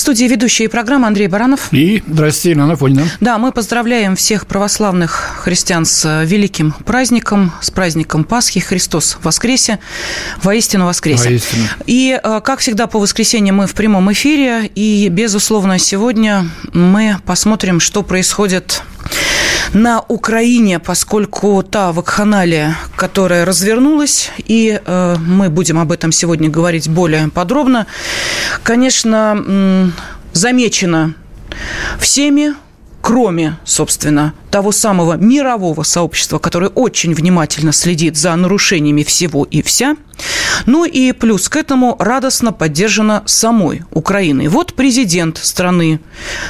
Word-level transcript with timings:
студии 0.00 0.24
ведущие 0.24 0.68
программы 0.68 1.06
Андрей 1.06 1.28
Баранов. 1.28 1.72
И, 1.72 2.02
здрасте, 2.06 2.50
Елена 2.50 2.74
Фонина. 2.76 3.04
Да, 3.20 3.38
мы 3.38 3.52
поздравляем 3.52 4.16
всех 4.16 4.46
православных 4.46 5.40
христиан 5.42 5.84
с 5.84 6.04
э, 6.04 6.24
великим 6.24 6.72
праздником, 6.72 7.52
с 7.60 7.70
праздником 7.70 8.24
Пасхи. 8.24 8.60
Христос 8.60 9.18
воскресе, 9.22 9.78
воистину 10.42 10.86
воскресе. 10.86 11.28
Воистину. 11.28 11.64
И, 11.86 12.18
э, 12.22 12.40
как 12.42 12.60
всегда, 12.60 12.86
по 12.86 12.98
воскресеньям 12.98 13.56
мы 13.56 13.66
в 13.66 13.74
прямом 13.74 14.10
эфире. 14.12 14.70
И, 14.74 15.08
безусловно, 15.08 15.78
сегодня 15.78 16.48
мы 16.72 17.16
посмотрим, 17.26 17.78
что 17.78 18.02
происходит 18.02 18.82
на 19.74 20.00
Украине, 20.08 20.78
поскольку 20.78 21.62
та 21.62 21.92
вакханалия, 21.92 22.76
которая 22.96 23.44
развернулась, 23.44 24.30
и 24.38 24.80
э, 24.84 25.16
мы 25.18 25.48
будем 25.48 25.78
об 25.78 25.92
этом 25.92 26.12
сегодня 26.12 26.48
говорить 26.48 26.88
более 26.88 27.28
подробно, 27.28 27.86
конечно, 28.62 29.92
замечена 30.32 31.14
всеми, 31.98 32.54
кроме, 33.00 33.58
собственно, 33.64 34.34
того 34.50 34.72
самого 34.72 35.14
мирового 35.14 35.82
сообщества, 35.82 36.38
которое 36.38 36.68
очень 36.68 37.14
внимательно 37.14 37.72
следит 37.72 38.16
за 38.16 38.34
нарушениями 38.36 39.02
всего 39.02 39.44
и 39.44 39.62
вся. 39.62 39.96
Ну 40.66 40.84
и 40.84 41.12
плюс 41.12 41.48
к 41.48 41.56
этому 41.56 41.96
радостно 41.98 42.52
поддержана 42.52 43.22
самой 43.26 43.82
Украиной. 43.90 44.48
Вот 44.48 44.74
президент 44.74 45.38
страны 45.38 46.00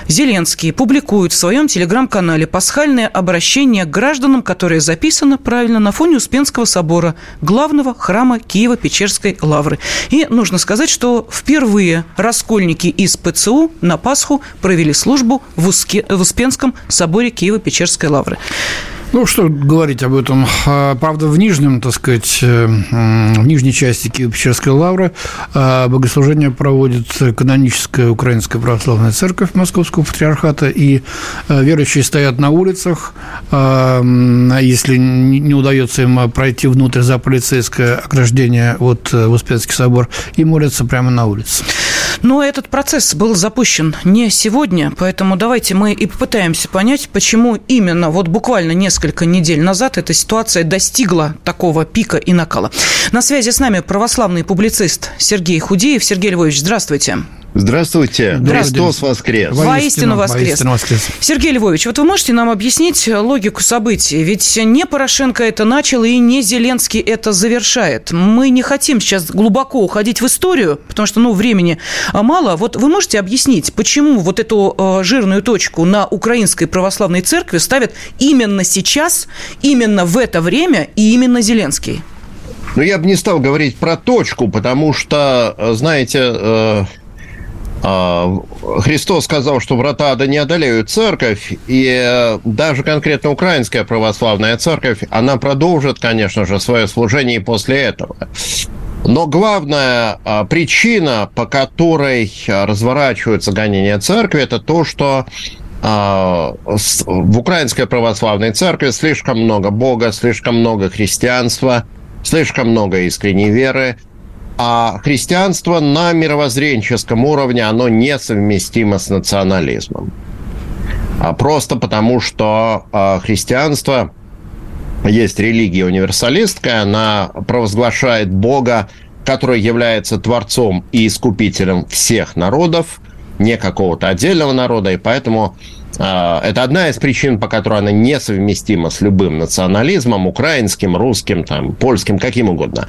Зеленский 0.09 0.73
публикует 0.73 1.33
в 1.33 1.37
своем 1.37 1.69
телеграм-канале 1.69 2.46
пасхальное 2.46 3.09
обращение 3.09 3.85
к 3.85 3.91
гражданам, 3.91 4.43
которое 4.43 4.80
записано 4.80 5.38
правильно 5.38 5.79
на 5.79 5.93
фоне 5.93 6.16
Успенского 6.16 6.65
собора, 6.65 7.15
главного 7.41 7.95
храма 7.95 8.38
Киева-Печерской 8.38 9.38
лавры. 9.43 9.79
И 10.10 10.26
нужно 10.29 10.59
сказать, 10.59 10.91
что 10.91 11.29
впервые 11.30 12.04
раскольники 12.16 12.88
из 12.88 13.16
ПЦУ 13.16 13.73
на 13.80 13.96
Пасху 13.96 14.43
провели 14.60 14.93
службу 14.93 15.43
в, 15.57 15.68
Уске, 15.68 16.04
в 16.09 16.21
Успенском 16.21 16.74
соборе 16.88 17.30
Киева-Печерской 17.30 17.71
Печерской 17.71 18.09
лавры. 18.09 18.37
Ну, 19.13 19.27
что 19.27 19.49
говорить 19.49 20.05
об 20.05 20.15
этом. 20.15 20.47
А, 20.66 20.95
правда, 20.95 21.27
в 21.27 21.37
нижнем, 21.37 21.80
так 21.80 21.93
сказать, 21.93 22.39
э, 22.43 22.66
в 22.66 23.45
нижней 23.45 23.73
части 23.73 24.07
Киево-Печерской 24.07 24.71
лавры 24.71 25.11
а, 25.53 25.89
богослужение 25.89 26.53
проводит 26.53 27.07
каноническая 27.37 28.09
Украинская 28.09 28.63
Православная 28.63 29.11
Церковь 29.11 29.51
Московского 29.55 30.05
Патриархата, 30.05 30.69
и 30.69 31.03
э, 31.49 31.65
верующие 31.65 32.05
стоят 32.05 32.38
на 32.38 32.51
улицах, 32.51 33.15
а, 33.51 34.01
если 34.61 34.97
не 34.97 35.55
удается 35.55 36.03
им 36.03 36.31
пройти 36.31 36.69
внутрь 36.69 37.01
за 37.01 37.19
полицейское 37.19 37.97
ограждение 37.97 38.77
вот 38.79 39.13
э, 39.13 39.27
Успенский 39.27 39.75
собор, 39.75 40.09
и 40.37 40.45
молятся 40.45 40.85
прямо 40.85 41.11
на 41.11 41.27
улице. 41.27 41.65
Но 42.23 42.43
этот 42.43 42.69
процесс 42.69 43.15
был 43.15 43.35
запущен 43.35 43.97
не 44.05 44.30
сегодня, 44.30 44.93
поэтому 44.97 45.37
давайте 45.37 45.75
мы 45.75 45.93
и 45.93 46.07
попытаемся 46.07 46.69
понять, 46.69 47.09
почему 47.13 47.59
именно 47.69 48.11
вот 48.11 48.29
буквально 48.29 48.73
несколько 48.73 49.27
недель 49.27 49.61
назад 49.61 49.99
эта 49.99 50.13
ситуация 50.13 50.65
достигла 50.65 51.35
такого 51.45 51.85
пика 51.85 52.16
и 52.16 52.33
накала. 52.33 52.71
На 53.13 53.23
связи 53.23 53.51
с 53.51 53.59
нами 53.59 53.81
православный 53.81 54.45
публицист 54.45 55.11
Сергей 55.19 55.59
Худеев. 55.59 56.05
Сергей 56.05 56.31
Львович, 56.31 56.61
здравствуйте. 56.61 57.19
Здравствуйте. 57.53 58.41
Христос 58.47 59.03
воскрес. 59.03 59.51
Воистину 59.53 60.16
воскрес. 60.16 60.49
Воистину 60.51 60.71
воскрес. 60.71 61.09
Сергей 61.19 61.53
Львович, 61.53 61.87
вот 61.87 61.99
вы 61.99 62.05
можете 62.05 62.33
нам 62.33 62.49
объяснить 62.49 63.09
логику 63.09 63.61
событий? 63.61 64.22
Ведь 64.22 64.56
не 64.62 64.87
Порошенко 64.87 65.43
это 65.43 65.65
начал, 65.65 66.04
и 66.04 66.16
не 66.19 66.43
Зеленский 66.43 67.00
это 67.00 67.32
завершает. 67.32 68.12
Мы 68.12 68.50
не 68.50 68.62
хотим 68.62 69.00
сейчас 69.00 69.26
глубоко 69.26 69.82
уходить 69.82 70.20
в 70.20 70.26
историю, 70.26 70.78
потому 70.88 71.06
что, 71.06 71.19
ну, 71.19 71.32
времени 71.32 71.78
мало. 72.12 72.56
Вот 72.56 72.77
вы 72.77 72.88
можете 72.88 73.19
объяснить, 73.19 73.72
почему 73.72 74.21
вот 74.21 74.41
эту 74.41 74.75
э, 74.77 75.03
жирную 75.03 75.43
точку 75.43 75.84
на 75.84 76.06
Украинской 76.06 76.66
Православной 76.66 77.21
Церкви 77.21 77.59
ставят 77.59 77.93
именно 78.19 78.65
сейчас, 78.65 79.28
именно 79.62 80.05
в 80.05 80.16
это 80.19 80.41
время 80.41 80.88
и 80.97 81.12
именно 81.12 81.41
Зеленский? 81.41 82.03
Ну, 82.77 82.83
я 82.83 82.99
бы 82.99 83.06
не 83.06 83.16
стал 83.16 83.41
говорить 83.41 83.77
про 83.77 83.97
точку, 83.97 84.49
потому 84.49 84.93
что, 84.93 85.55
э, 85.59 85.72
знаете, 85.75 86.19
э, 86.22 86.84
а, 87.83 88.37
Христос 88.81 89.25
сказал, 89.25 89.61
что 89.61 89.77
врата 89.77 90.12
ада 90.12 90.27
не 90.27 90.37
одолеют 90.37 90.91
церковь, 90.91 91.55
и 91.67 92.38
даже 92.44 92.82
конкретно 92.82 93.31
украинская 93.31 93.84
православная 93.84 94.56
церковь, 94.59 94.99
она 95.09 95.38
продолжит, 95.38 95.99
конечно 95.99 96.44
же, 96.44 96.61
свое 96.61 96.87
служение 96.87 97.41
после 97.41 97.78
этого. 97.78 98.17
Но 99.05 99.27
главная 99.27 100.19
а, 100.25 100.44
причина, 100.44 101.31
по 101.34 101.47
которой 101.47 102.31
разворачиваются 102.47 103.53
гонения 103.53 103.99
церкви, 103.99 104.43
это 104.43 104.59
то, 104.59 104.84
что 104.84 105.27
а, 105.83 106.55
в 106.65 107.38
украинской 107.38 107.87
православной 107.87 108.53
церкви 108.53 108.91
слишком 108.91 109.41
много 109.41 109.71
Бога, 109.71 110.12
слишком 110.12 110.61
много 110.61 110.91
христианства, 110.91 111.84
слишком 112.22 112.69
много 112.69 113.00
искренней 113.00 113.50
веры– 113.50 113.97
а 114.62 114.99
христианство 115.03 115.81
на 115.81 116.12
мировоззренческом 116.12 117.25
уровне, 117.25 117.62
оно 117.62 117.88
несовместимо 117.88 118.99
с 118.99 119.09
национализмом. 119.09 120.12
А 121.19 121.32
просто 121.32 121.77
потому, 121.77 122.21
что 122.21 122.84
а, 122.93 123.21
христианство 123.21 124.11
есть 125.05 125.38
религия 125.38 125.84
универсалистская, 125.84 126.83
она 126.83 127.31
провозглашает 127.47 128.31
Бога, 128.31 128.88
который 129.25 129.61
является 129.61 130.19
творцом 130.19 130.84
и 130.93 131.06
искупителем 131.06 131.87
всех 131.87 132.37
народов, 132.37 133.00
не 133.38 133.56
какого-то 133.56 134.09
отдельного 134.09 134.53
народа, 134.53 134.93
и 134.93 134.97
поэтому 134.99 135.56
э, 135.99 136.41
это 136.44 136.62
одна 136.62 136.91
из 136.91 136.97
причин, 136.97 137.41
по 137.41 137.49
которой 137.49 137.78
она 137.78 137.91
несовместима 137.91 138.91
с 138.91 139.00
любым 139.00 139.38
национализмом, 139.38 140.27
украинским, 140.27 140.97
русским, 140.97 141.44
там, 141.44 141.72
польским, 141.72 142.19
каким 142.19 142.50
угодно. 142.50 142.87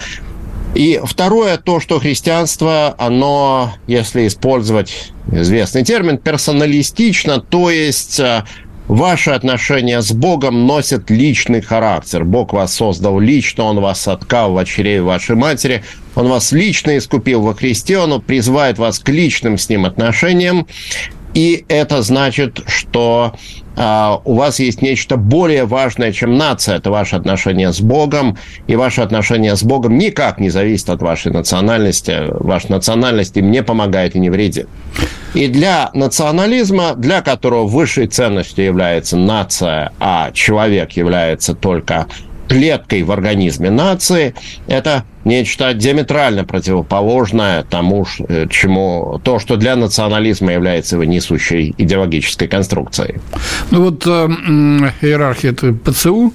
И 0.75 1.01
второе, 1.03 1.57
то, 1.57 1.79
что 1.79 1.99
христианство, 1.99 2.95
оно, 2.97 3.73
если 3.87 4.27
использовать 4.27 5.11
известный 5.31 5.83
термин, 5.83 6.17
персоналистично, 6.17 7.39
то 7.39 7.69
есть 7.69 8.19
э, 8.19 8.43
ваши 8.91 9.31
отношения 9.31 10.01
с 10.01 10.11
Богом 10.11 10.67
носят 10.67 11.09
личный 11.09 11.61
характер. 11.61 12.25
Бог 12.25 12.51
вас 12.51 12.73
создал 12.73 13.19
лично, 13.19 13.63
Он 13.63 13.79
вас 13.79 14.05
откал 14.05 14.51
в 14.51 14.57
очерее 14.57 15.01
вашей 15.01 15.37
матери, 15.37 15.83
Он 16.13 16.27
вас 16.27 16.51
лично 16.51 16.97
искупил 16.97 17.41
во 17.41 17.55
Христе, 17.55 17.97
Он 17.99 18.19
призывает 18.19 18.77
вас 18.77 18.99
к 18.99 19.07
личным 19.07 19.57
с 19.57 19.69
Ним 19.69 19.85
отношениям. 19.85 20.67
И 21.33 21.65
это 21.69 22.01
значит, 22.01 22.61
что 22.67 23.33
а, 23.77 24.21
у 24.25 24.35
вас 24.35 24.59
есть 24.59 24.81
нечто 24.81 25.17
более 25.17 25.65
важное, 25.65 26.11
чем 26.11 26.37
нация. 26.37 26.77
Это 26.77 26.91
ваше 26.91 27.15
отношение 27.15 27.71
с 27.71 27.79
Богом. 27.79 28.37
И 28.67 28.75
ваше 28.75 29.01
отношение 29.01 29.55
с 29.55 29.63
Богом 29.63 29.97
никак 29.97 30.39
не 30.39 30.49
зависит 30.49 30.89
от 30.89 31.01
вашей 31.01 31.31
национальности. 31.31 32.25
Ваша 32.29 32.71
национальность 32.71 33.37
им 33.37 33.49
не 33.49 33.63
помогает 33.63 34.15
и 34.15 34.19
не 34.19 34.29
вредит. 34.29 34.67
И 35.33 35.47
для 35.47 35.89
национализма, 35.93 36.93
для 36.95 37.21
которого 37.21 37.65
высшей 37.65 38.07
ценностью 38.07 38.65
является 38.65 39.15
нация, 39.15 39.93
а 39.99 40.31
человек 40.33 40.91
является 40.91 41.55
только 41.55 42.07
клеткой 42.49 43.03
в 43.03 43.11
организме 43.11 43.69
нации, 43.69 44.35
это 44.67 45.05
нечто 45.25 45.73
диаметрально 45.73 46.43
противоположное 46.43 47.63
тому, 47.63 48.05
э, 48.27 48.47
чему 48.49 49.19
то, 49.23 49.39
что 49.39 49.57
для 49.57 49.75
национализма 49.75 50.53
является 50.53 50.95
его 50.95 51.03
несущей 51.03 51.73
идеологической 51.77 52.47
конструкцией. 52.47 53.19
Ну 53.71 53.83
вот 53.83 54.05
э, 54.05 54.27
иерархия 55.01 55.51
это 55.51 55.73
ПЦУ, 55.73 56.33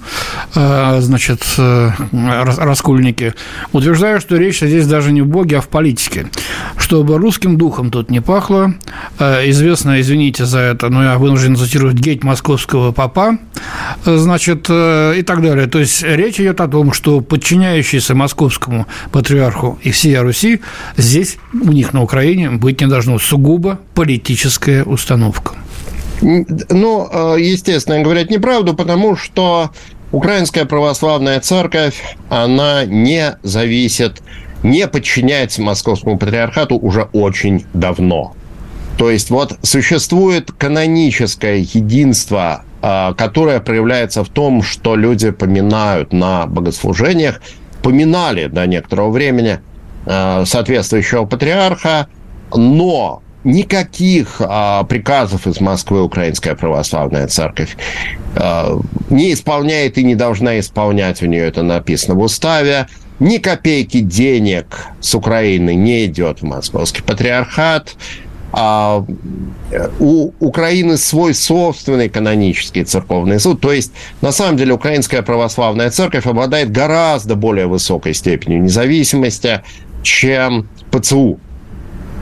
э, 0.55 1.01
значит, 1.01 1.43
э, 1.57 1.89
раскольники, 2.57 3.33
утверждают, 3.71 4.21
что 4.21 4.37
речь 4.37 4.59
здесь 4.59 4.87
даже 4.87 5.11
не 5.11 5.21
в 5.21 5.27
Боге, 5.27 5.57
а 5.57 5.61
в 5.61 5.67
политике. 5.67 6.27
Чтобы 6.77 7.17
русским 7.17 7.57
духом 7.57 7.91
тут 7.91 8.09
не 8.09 8.21
пахло, 8.21 8.73
э, 9.19 9.49
известно, 9.49 9.99
извините 9.99 10.45
за 10.45 10.59
это, 10.59 10.89
но 10.89 11.03
я 11.03 11.17
вынужден 11.17 11.55
цитировать 11.55 11.95
геть 11.95 12.23
московского 12.23 12.91
папа, 12.91 13.37
э, 14.05 14.17
значит, 14.17 14.67
э, 14.69 15.15
и 15.17 15.21
так 15.23 15.41
далее. 15.41 15.67
То 15.67 15.79
есть 15.79 16.03
речь 16.03 16.39
идет 16.39 16.61
о 16.61 16.67
том, 16.67 16.93
что 16.93 17.21
подчиняющиеся 17.21 18.15
московскому 18.15 18.76
римскому 18.77 18.85
патриарху 19.11 19.79
и 19.83 19.91
всей 19.91 20.17
Руси, 20.19 20.61
здесь 20.97 21.37
у 21.53 21.71
них 21.71 21.93
на 21.93 22.03
Украине 22.03 22.51
быть 22.51 22.81
не 22.81 22.87
должно 22.87 23.19
сугубо 23.19 23.79
политическая 23.93 24.83
установка. 24.83 25.55
Ну, 26.21 27.07
э, 27.11 27.35
естественно, 27.39 28.01
говорят 28.01 28.29
неправду, 28.29 28.73
потому 28.73 29.15
что 29.15 29.71
Украинская 30.11 30.65
православная 30.65 31.39
церковь, 31.41 32.01
она 32.29 32.85
не 32.85 33.37
зависит, 33.43 34.21
не 34.63 34.87
подчиняется 34.87 35.61
московскому 35.61 36.17
патриархату 36.17 36.77
уже 36.77 37.03
очень 37.13 37.65
давно. 37.73 38.33
То 38.97 39.11
есть 39.11 39.29
вот 39.29 39.59
существует 39.61 40.51
каноническое 40.51 41.57
единство, 41.57 42.63
а, 42.81 43.13
которое 43.13 43.59
проявляется 43.59 44.23
в 44.23 44.29
том, 44.29 44.63
что 44.63 44.95
люди 44.95 45.29
поминают 45.29 46.13
на 46.13 46.47
богослужениях, 46.47 47.41
поминали 47.81 48.47
до 48.47 48.65
некоторого 48.65 49.09
времени 49.09 49.59
а, 50.05 50.45
соответствующего 50.45 51.25
патриарха, 51.25 52.07
но 52.55 53.21
никаких 53.43 54.41
а, 54.41 54.83
приказов 54.83 55.47
из 55.47 55.59
Москвы 55.61 56.03
Украинская 56.03 56.55
Православная 56.55 57.27
Церковь 57.27 57.77
а, 58.35 58.79
не 59.09 59.33
исполняет 59.33 59.97
и 59.97 60.03
не 60.03 60.15
должна 60.15 60.59
исполнять. 60.59 61.21
У 61.21 61.25
нее 61.25 61.45
это 61.45 61.63
написано 61.63 62.15
в 62.15 62.21
уставе. 62.21 62.87
Ни 63.19 63.37
копейки 63.37 64.01
денег 64.01 64.85
с 65.01 65.15
Украины 65.15 65.73
не 65.73 66.05
идет 66.05 66.41
в 66.41 66.43
Московский 66.43 67.01
Патриархат. 67.01 67.95
А 68.59 69.05
у 69.99 70.31
Украины 70.39 70.97
свой 70.97 71.35
собственный 71.35 72.09
канонический 72.09 72.83
церковный 72.83 73.39
суд. 73.39 73.61
То 73.61 73.71
есть, 73.71 73.91
на 74.21 74.31
самом 74.31 74.57
деле, 74.57 74.73
Украинская 74.73 75.21
православная 75.21 75.91
церковь 75.91 76.25
обладает 76.25 76.71
гораздо 76.71 77.35
более 77.35 77.67
высокой 77.67 78.15
степенью 78.15 78.63
независимости, 78.63 79.61
чем 80.01 80.67
ПЦУ. 80.89 81.39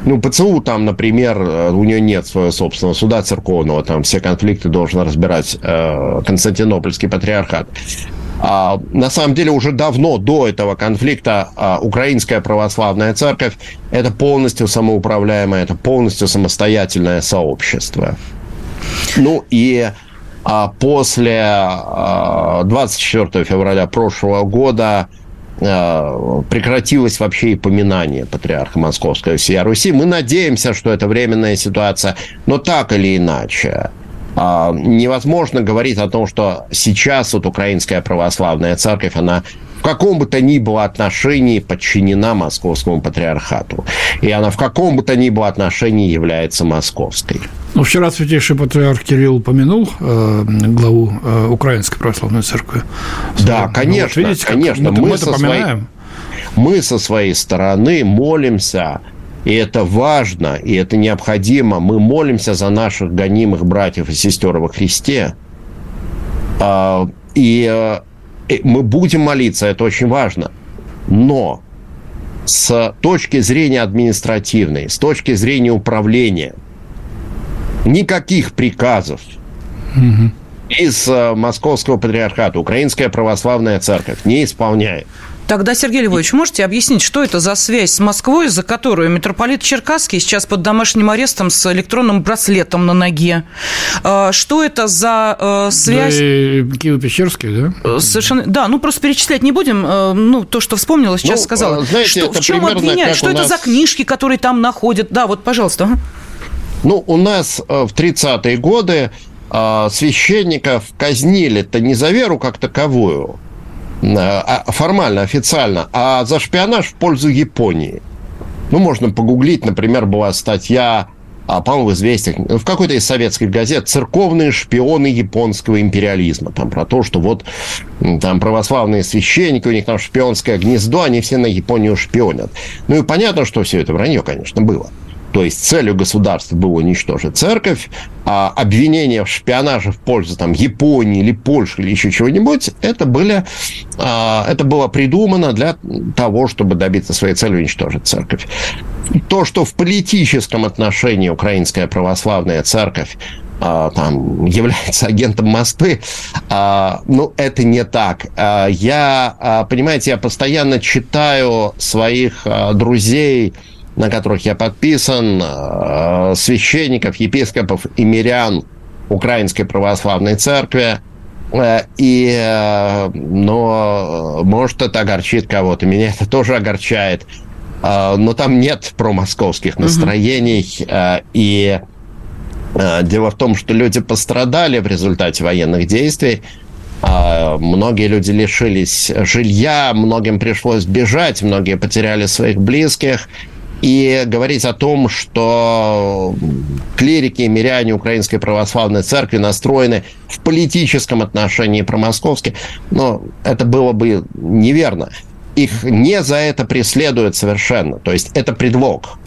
Ну, 0.04 0.20
ПЦУ 0.20 0.60
там, 0.60 0.84
например, 0.84 1.38
э, 1.42 1.72
у 1.72 1.86
нее 1.86 2.02
нет 2.02 2.28
своего 2.28 2.52
собственного 2.52 2.94
суда 2.96 3.22
церковного, 3.24 3.82
там 3.82 4.04
все 4.04 4.20
конфликты 4.20 4.68
должен 4.68 5.00
разбирать 5.00 5.58
э, 5.62 6.22
Константинопольский 6.26 7.08
патриархат. 7.08 7.70
А, 8.40 8.82
на 8.92 9.10
самом 9.10 9.34
деле 9.34 9.52
уже 9.52 9.72
давно 9.72 10.18
до 10.18 10.48
этого 10.48 10.76
конфликта 10.76 11.50
а, 11.56 11.80
Украинская 11.82 12.42
православная 12.42 13.14
церковь 13.14 13.54
это 13.92 14.12
полностью 14.12 14.68
самоуправляемое, 14.68 15.64
это 15.64 15.76
полностью 15.76 16.28
самостоятельное 16.28 17.22
сообщество. 17.22 18.16
Ну 19.16 19.46
и 19.50 19.90
а, 20.44 20.74
после 20.80 21.42
а, 21.44 22.64
24 22.66 23.46
февраля 23.46 23.88
прошлого 23.88 24.44
года 24.44 25.08
прекратилось 25.58 27.18
вообще 27.22 27.52
и 27.52 27.56
поминание 27.56 28.26
патриарха 28.26 28.78
Московского 28.78 29.38
всея 29.38 29.64
Руси. 29.64 29.94
Мы 29.94 30.04
надеемся, 30.04 30.74
что 30.74 30.92
это 30.92 31.08
временная 31.08 31.56
ситуация, 31.56 32.18
но 32.46 32.58
так 32.58 32.92
или 32.92 33.16
иначе– 33.16 33.90
невозможно 34.36 35.62
говорить 35.62 35.98
о 35.98 36.10
том, 36.10 36.28
что 36.28 36.66
сейчас 36.72 37.34
вот 37.34 37.46
украинская 37.46 38.02
православная 38.02 38.76
церковь, 38.76 39.16
она 39.16 39.44
в 39.80 39.84
каком 39.84 40.18
бы 40.18 40.26
то 40.26 40.42
ни 40.42 40.58
было 40.58 40.84
отношении 40.84 41.60
подчинена 41.60 42.34
московскому 42.34 43.02
патриархату. 43.02 43.86
И 44.22 44.32
она 44.32 44.50
в 44.50 44.58
каком 44.58 44.96
бы 44.96 45.04
то 45.04 45.16
ни 45.16 45.30
было 45.30 45.48
отношении 45.48 46.10
является 46.10 46.66
московской. 46.66 47.40
Ну, 47.76 47.84
вчера 47.84 48.10
святейший 48.10 48.56
патриарх 48.56 49.04
Кирилл 49.04 49.36
упомянул 49.36 49.88
э, 50.00 50.44
главу 50.48 51.14
э, 51.24 51.48
Украинской 51.48 52.00
православной 52.00 52.42
церкви. 52.42 52.82
Да, 53.46 53.68
конечно, 53.68 54.22
ну, 54.22 54.28
вот 54.28 54.30
видите, 54.30 54.48
конечно. 54.48 54.92
Мы, 54.92 55.02
мы, 55.10 55.18
со 55.18 55.34
своей, 55.34 55.66
мы 56.56 56.82
со 56.82 56.98
своей 56.98 57.36
стороны 57.36 58.04
молимся 58.04 59.02
и 59.45 59.53
это 59.53 59.83
важно, 59.83 60.56
и 60.56 60.74
это 60.74 60.97
необходимо. 60.97 61.80
Мы 61.80 62.00
молимся 62.00 62.56
за 62.56 62.69
наших 62.69 63.13
гонимых 63.13 63.65
братьев 63.65 64.09
и 64.09 64.13
сестер 64.13 64.57
во 64.57 64.68
Христе. 64.68 65.36
А, 66.59 67.07
и 67.36 68.01
мы 68.63 68.81
будем 68.81 69.21
молиться, 69.21 69.68
это 69.68 69.83
очень 69.83 70.07
важно. 70.07 70.51
Но 71.07 71.62
с 72.45 72.95
точки 73.01 73.39
зрения 73.39 73.81
административной, 73.81 74.89
с 74.89 74.97
точки 74.97 75.33
зрения 75.33 75.71
управления, 75.71 76.56
никаких 77.86 78.53
приказов 78.53 79.21
угу. 79.95 80.31
из 80.69 81.07
э, 81.07 81.36
Московского 81.36 81.98
патриархата 81.98 82.59
Украинская 82.59 83.09
православная 83.09 83.80
церковь 83.80 84.25
не 84.25 84.44
исполняет. 84.44 85.07
Тогда, 85.47 85.75
Сергей 85.75 86.01
Львович, 86.01 86.33
можете 86.33 86.65
объяснить, 86.65 87.03
что 87.03 87.24
это 87.24 87.39
за 87.39 87.53
связь 87.53 87.92
с 87.92 88.00
Москвой, 88.00 88.47
за 88.47 88.63
которую 88.63 89.09
митрополит 89.12 89.62
Черкасский 89.62 90.19
сейчас 90.19 90.47
под 90.47 90.63
домашним 90.63 91.12
арестом 91.12 91.51
с 91.51 91.71
электронным 91.71 92.24
браслетом 92.24 92.88
на 92.88 92.94
ноге? 92.94 93.44
А, 94.03 94.31
что 94.31 94.63
это 94.63 94.88
за 94.88 95.38
э, 95.39 95.71
связь? 95.71 96.15
Да, 96.15 96.77
Киево-Печерский, 96.77 97.71
да? 97.83 97.97
Э, 97.97 98.00
совершенно, 98.00 98.44
да, 98.47 98.68
ну 98.68 98.80
просто 98.80 99.01
перечислять 99.01 99.44
не 99.44 99.51
будем. 99.51 99.86
Э, 99.86 100.13
ну, 100.13 100.45
то, 100.45 100.59
что 100.59 100.77
вспомнила, 100.77 101.19
сейчас 101.19 101.42
ну, 101.42 101.44
сказала. 101.44 101.86
Знаете, 101.86 102.09
что, 102.09 102.31
в 102.31 102.39
чем 102.39 102.65
обвиняют? 102.65 103.15
Что 103.15 103.30
это 103.30 103.39
нас... 103.39 103.50
за 103.50 103.57
книжки, 103.59 104.03
которые 104.03 104.39
там 104.39 104.62
находят? 104.62 105.09
Да, 105.12 105.27
вот, 105.27 105.44
пожалуйста. 105.44 105.89
Ну, 106.83 107.03
у 107.06 107.18
нас 107.18 107.62
в 107.68 107.94
30-е 107.94 108.57
годы 108.57 109.12
священников 109.50 110.86
казнили-то 110.98 111.80
не 111.80 111.94
за 111.94 112.09
веру 112.09 112.39
как 112.39 112.57
таковую, 112.57 113.39
формально, 114.01 115.21
официально, 115.21 115.89
а 115.94 116.25
за 116.25 116.39
шпионаж 116.39 116.88
в 116.88 116.94
пользу 116.95 117.30
Японии. 117.30 118.01
Ну, 118.71 118.80
можно 118.80 119.12
погуглить, 119.12 119.65
например, 119.65 120.06
была 120.06 120.33
статья, 120.33 121.07
а, 121.47 121.62
по-моему, 121.62 121.89
в 121.89 121.94
«Известиях», 121.94 122.38
в 122.39 122.65
какой-то 122.65 122.95
из 122.95 123.06
советских 123.06 123.51
газет 123.51 123.88
«Церковные 123.88 124.51
шпионы 124.51 125.07
японского 125.07 125.80
империализма». 125.80 126.51
Там 126.51 126.71
про 126.71 126.86
то, 126.86 127.03
что 127.03 127.19
вот 127.19 127.45
там 128.21 128.39
православные 128.39 129.03
священники, 129.03 129.68
у 129.68 129.71
них 129.71 129.86
там 129.86 130.00
шпионское 130.00 130.57
гнездо, 130.57 131.03
они 131.03 131.21
все 131.21 131.38
на 131.38 131.45
Японию 131.45 131.95
шпионят. 131.95 132.51
Ну 132.88 132.98
и 132.98 133.03
понятно, 133.03 133.45
что 133.45 133.63
все 133.63 133.81
это 133.81 133.94
вранье, 133.94 134.24
конечно, 134.24 134.62
было. 134.62 134.89
То 135.36 135.44
есть 135.44 135.66
целью 135.66 135.96
государства 135.96 136.56
было 136.56 136.76
уничтожить 136.76 137.36
церковь, 137.36 137.90
а 138.24 138.54
обвинения 138.56 139.26
в 139.26 139.28
шпионаже 139.28 139.92
в 139.92 139.98
пользу 139.98 140.38
там, 140.38 140.54
Японии 140.54 141.20
или 141.20 141.34
Польши 141.34 141.82
или 141.82 141.92
еще 141.92 142.10
чего-нибудь, 142.10 142.70
это, 142.80 143.04
были, 143.06 143.44
а, 143.98 144.46
это 144.50 144.64
было 144.64 144.88
придумано 144.88 145.52
для 145.52 145.76
того, 146.16 146.48
чтобы 146.48 146.76
добиться 146.76 147.12
своей 147.12 147.36
цели 147.36 147.58
уничтожить 147.58 148.08
церковь. 148.08 148.48
То, 149.28 149.44
что 149.44 149.66
в 149.66 149.74
политическом 149.74 150.64
отношении 150.64 151.28
Украинская 151.28 151.88
православная 151.88 152.64
церковь 152.64 153.18
а, 153.60 153.90
там, 153.90 154.46
является 154.46 155.08
агентом 155.08 155.48
Москвы, 155.48 156.00
а, 156.50 157.02
ну, 157.08 157.34
это 157.36 157.66
не 157.66 157.84
так. 157.84 158.28
А, 158.38 158.68
я, 158.68 159.36
а, 159.38 159.66
понимаете, 159.66 160.12
я 160.12 160.18
постоянно 160.18 160.80
читаю 160.80 161.74
своих 161.78 162.44
а, 162.46 162.72
друзей, 162.72 163.54
на 163.95 164.09
которых 164.09 164.45
я 164.45 164.56
подписан, 164.56 165.42
э, 165.42 166.33
священников, 166.36 167.15
епископов 167.18 167.86
и 167.95 168.03
мирян 168.03 168.63
Украинской 169.10 169.63
Православной 169.63 170.36
Церкви. 170.36 171.00
Э, 171.51 171.81
и, 171.98 172.36
э, 172.38 173.10
но, 173.13 174.41
может, 174.43 174.81
это 174.81 175.00
огорчит 175.00 175.48
кого-то. 175.48 175.86
Меня 175.86 176.10
это 176.10 176.29
тоже 176.29 176.55
огорчает. 176.55 177.25
Но 177.84 178.34
там 178.34 178.60
нет 178.60 178.93
промосковских 178.98 179.77
настроений. 179.77 180.65
Угу. 180.79 181.24
И 181.34 181.79
дело 183.03 183.29
в 183.29 183.36
том, 183.36 183.53
что 183.53 183.74
люди 183.74 184.01
пострадали 184.01 184.79
в 184.79 184.88
результате 184.88 185.43
военных 185.43 185.86
действий. 185.86 186.41
Многие 187.03 188.08
люди 188.08 188.31
лишились 188.31 189.12
жилья, 189.15 189.91
многим 189.93 190.39
пришлось 190.39 190.86
бежать, 190.86 191.43
многие 191.43 191.77
потеряли 191.77 192.25
своих 192.25 192.58
близких 192.58 193.27
и 193.82 194.24
говорить 194.25 194.65
о 194.65 194.74
том, 194.74 195.10
что 195.10 196.36
клирики 196.96 197.44
и 197.44 197.48
миряне 197.48 197.94
Украинской 197.94 198.38
Православной 198.38 199.03
Церкви 199.03 199.38
настроены 199.38 200.03
в 200.27 200.39
политическом 200.39 201.22
отношении 201.22 201.82
промосковски, 201.82 202.55
но 202.91 203.22
это 203.44 203.65
было 203.65 203.91
бы 203.91 204.24
неверно. 204.34 205.10
Их 205.55 205.84
не 205.84 206.22
за 206.24 206.38
это 206.38 206.65
преследуют 206.65 207.36
совершенно. 207.36 208.00
То 208.00 208.12
есть 208.12 208.32
это 208.34 208.53
предлог. 208.53 209.17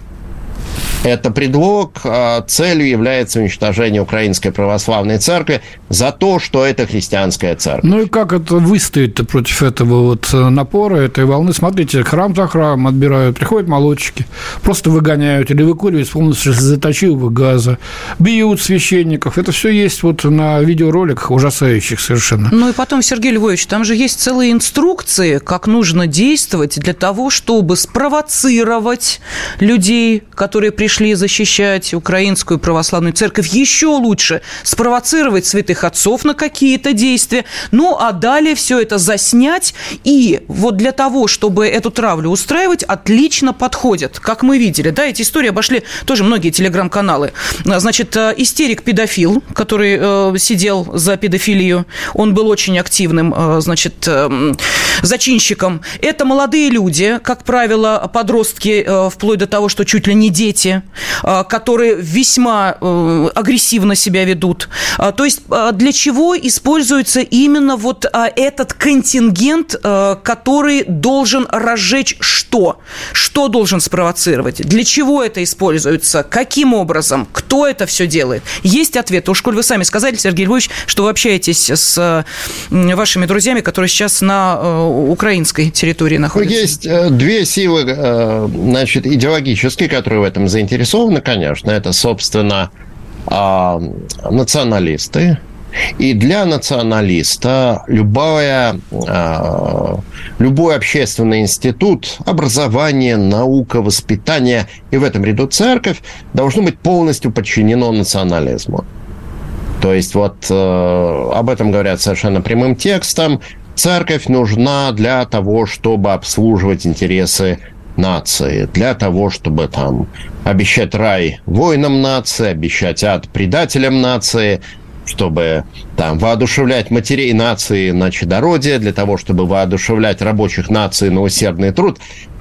Это 1.04 1.30
предлог, 1.30 2.00
а, 2.04 2.42
целью 2.42 2.88
является 2.88 3.40
уничтожение 3.40 4.02
Украинской 4.02 4.50
Православной 4.50 5.18
Церкви 5.18 5.60
за 5.88 6.12
то, 6.12 6.38
что 6.38 6.64
это 6.64 6.86
христианская 6.86 7.54
церковь. 7.56 7.84
Ну 7.84 8.02
и 8.02 8.06
как 8.06 8.32
это 8.32 8.56
выстоит 8.56 9.26
против 9.28 9.62
этого 9.62 10.02
вот 10.02 10.28
э, 10.32 10.48
напора, 10.48 10.96
этой 10.96 11.24
волны? 11.24 11.52
Смотрите, 11.52 12.02
храм 12.02 12.34
за 12.34 12.46
храм 12.46 12.86
отбирают, 12.86 13.36
приходят 13.36 13.68
молодчики, 13.68 14.26
просто 14.62 14.90
выгоняют 14.90 15.50
или 15.50 15.62
выкуривают 15.62 16.08
с 16.08 16.10
помощью 16.10 16.52
слезоточивого 16.52 17.30
газа, 17.30 17.78
бьют 18.18 18.60
священников. 18.60 19.38
Это 19.38 19.52
все 19.52 19.70
есть 19.70 20.02
вот 20.02 20.24
на 20.24 20.60
видеороликах 20.60 21.30
ужасающих 21.30 22.00
совершенно. 22.00 22.48
Ну 22.52 22.68
и 22.68 22.72
потом, 22.72 23.02
Сергей 23.02 23.32
Львович, 23.32 23.66
там 23.66 23.84
же 23.84 23.94
есть 23.94 24.20
целые 24.20 24.52
инструкции, 24.52 25.38
как 25.38 25.66
нужно 25.66 26.06
действовать 26.06 26.78
для 26.78 26.94
того, 26.94 27.30
чтобы 27.30 27.76
спровоцировать 27.76 29.20
людей, 29.60 30.22
которые 30.34 30.67
пришли 30.70 30.98
пришли 30.98 31.14
защищать 31.14 31.94
украинскую 31.94 32.58
православную 32.58 33.12
церковь, 33.12 33.46
еще 33.48 33.86
лучше 33.86 34.42
спровоцировать 34.64 35.46
святых 35.46 35.84
отцов 35.84 36.24
на 36.24 36.34
какие-то 36.34 36.92
действия, 36.92 37.44
ну 37.70 37.96
а 37.96 38.10
далее 38.10 38.56
все 38.56 38.80
это 38.80 38.98
заснять. 38.98 39.74
И 40.02 40.40
вот 40.48 40.76
для 40.76 40.90
того, 40.90 41.28
чтобы 41.28 41.68
эту 41.68 41.92
травлю 41.92 42.30
устраивать, 42.30 42.82
отлично 42.82 43.52
подходят. 43.52 44.18
Как 44.18 44.42
мы 44.42 44.58
видели, 44.58 44.90
да, 44.90 45.06
эти 45.06 45.22
истории 45.22 45.50
обошли 45.50 45.84
тоже 46.04 46.24
многие 46.24 46.50
телеграм-каналы. 46.50 47.32
Значит, 47.64 48.16
э, 48.16 48.34
истерик-педофил, 48.36 49.42
который 49.54 49.98
э, 50.00 50.38
сидел 50.38 50.88
за 50.94 51.16
педофилию, 51.16 51.86
он 52.14 52.34
был 52.34 52.48
очень 52.48 52.76
активным, 52.78 53.32
э, 53.36 53.60
значит, 53.60 54.04
э, 54.08 54.54
зачинщиком. 55.02 55.82
Это 56.02 56.24
молодые 56.24 56.70
люди, 56.70 57.20
как 57.22 57.44
правило, 57.44 58.10
подростки, 58.12 58.84
э, 58.84 59.10
вплоть 59.10 59.38
до 59.38 59.46
того, 59.46 59.68
что 59.68 59.84
чуть 59.84 60.08
ли 60.08 60.14
не 60.14 60.30
дети, 60.30 60.57
э, 60.64 61.44
которые 61.48 61.94
весьма 61.96 62.76
э, 62.80 63.28
агрессивно 63.34 63.94
себя 63.94 64.24
ведут. 64.24 64.68
Э, 64.98 65.12
то 65.16 65.24
есть 65.24 65.42
для 65.72 65.92
чего 65.92 66.36
используется 66.36 67.20
именно 67.20 67.76
вот 67.76 68.06
этот 68.36 68.72
контингент, 68.72 69.74
который 70.22 70.84
должен 70.84 71.46
разжечь 71.50 72.16
что? 72.20 72.80
Что 73.12 73.48
должен 73.48 73.80
спровоцировать? 73.80 74.56
Для 74.66 74.84
чего 74.84 75.22
это 75.22 75.42
используется? 75.42 76.22
Каким 76.22 76.74
образом? 76.74 77.26
Кто 77.32 77.66
это 77.66 77.86
все 77.86 78.06
делает? 78.06 78.42
Есть 78.62 78.96
ответ. 78.96 79.28
Уж 79.28 79.42
коль 79.42 79.54
вы 79.54 79.62
сами 79.62 79.82
сказали, 79.82 80.16
Сергей 80.16 80.46
Львович, 80.46 80.70
что 80.86 81.04
вы 81.04 81.10
общаетесь 81.10 81.70
с 81.70 82.24
вашими 82.70 83.26
друзьями, 83.26 83.60
которые 83.60 83.88
сейчас 83.88 84.20
на 84.20 84.86
украинской 84.88 85.70
территории 85.70 86.16
Ну, 86.16 86.22
находятся. 86.22 86.60
Есть 86.60 86.86
э, 86.86 87.10
две 87.10 87.44
силы, 87.44 87.84
значит, 88.54 89.06
идеологические, 89.06 89.88
которые 89.88 90.20
в 90.20 90.24
этом 90.24 90.37
заинтересованы, 90.46 91.20
конечно. 91.20 91.70
Это, 91.70 91.92
собственно, 91.92 92.70
а, 93.26 93.80
националисты. 94.30 95.38
И 95.98 96.14
для 96.14 96.46
националиста 96.46 97.82
любая, 97.88 98.80
а, 99.06 100.00
любой 100.38 100.76
общественный 100.76 101.40
институт, 101.40 102.18
образование, 102.24 103.16
наука, 103.16 103.82
воспитание 103.82 104.66
и 104.90 104.96
в 104.96 105.04
этом 105.04 105.24
ряду 105.24 105.46
церковь 105.46 105.98
должно 106.32 106.62
быть 106.62 106.78
полностью 106.78 107.32
подчинено 107.32 107.92
национализму. 107.92 108.84
То 109.80 109.94
есть 109.94 110.14
вот 110.14 110.46
э, 110.50 111.30
об 111.34 111.50
этом 111.50 111.70
говорят 111.70 112.00
совершенно 112.00 112.40
прямым 112.40 112.74
текстом. 112.74 113.40
Церковь 113.76 114.26
нужна 114.26 114.90
для 114.90 115.24
того, 115.24 115.66
чтобы 115.66 116.12
обслуживать 116.12 116.84
интересы 116.84 117.60
нации, 117.98 118.68
для 118.72 118.94
того, 118.94 119.30
чтобы 119.30 119.68
там 119.68 120.06
обещать 120.44 120.94
рай 120.94 121.40
воинам 121.46 122.00
нации, 122.00 122.48
обещать 122.48 123.04
ад 123.04 123.28
предателям 123.28 124.00
нации, 124.00 124.60
чтобы 125.04 125.64
там 125.96 126.18
воодушевлять 126.18 126.90
матерей 126.90 127.32
нации 127.32 127.90
на 127.90 128.10
чадородие, 128.10 128.78
для 128.78 128.92
того, 128.92 129.16
чтобы 129.18 129.46
воодушевлять 129.46 130.22
рабочих 130.22 130.70
наций 130.70 131.10
на 131.10 131.22
усердный 131.22 131.72
труд 131.72 131.98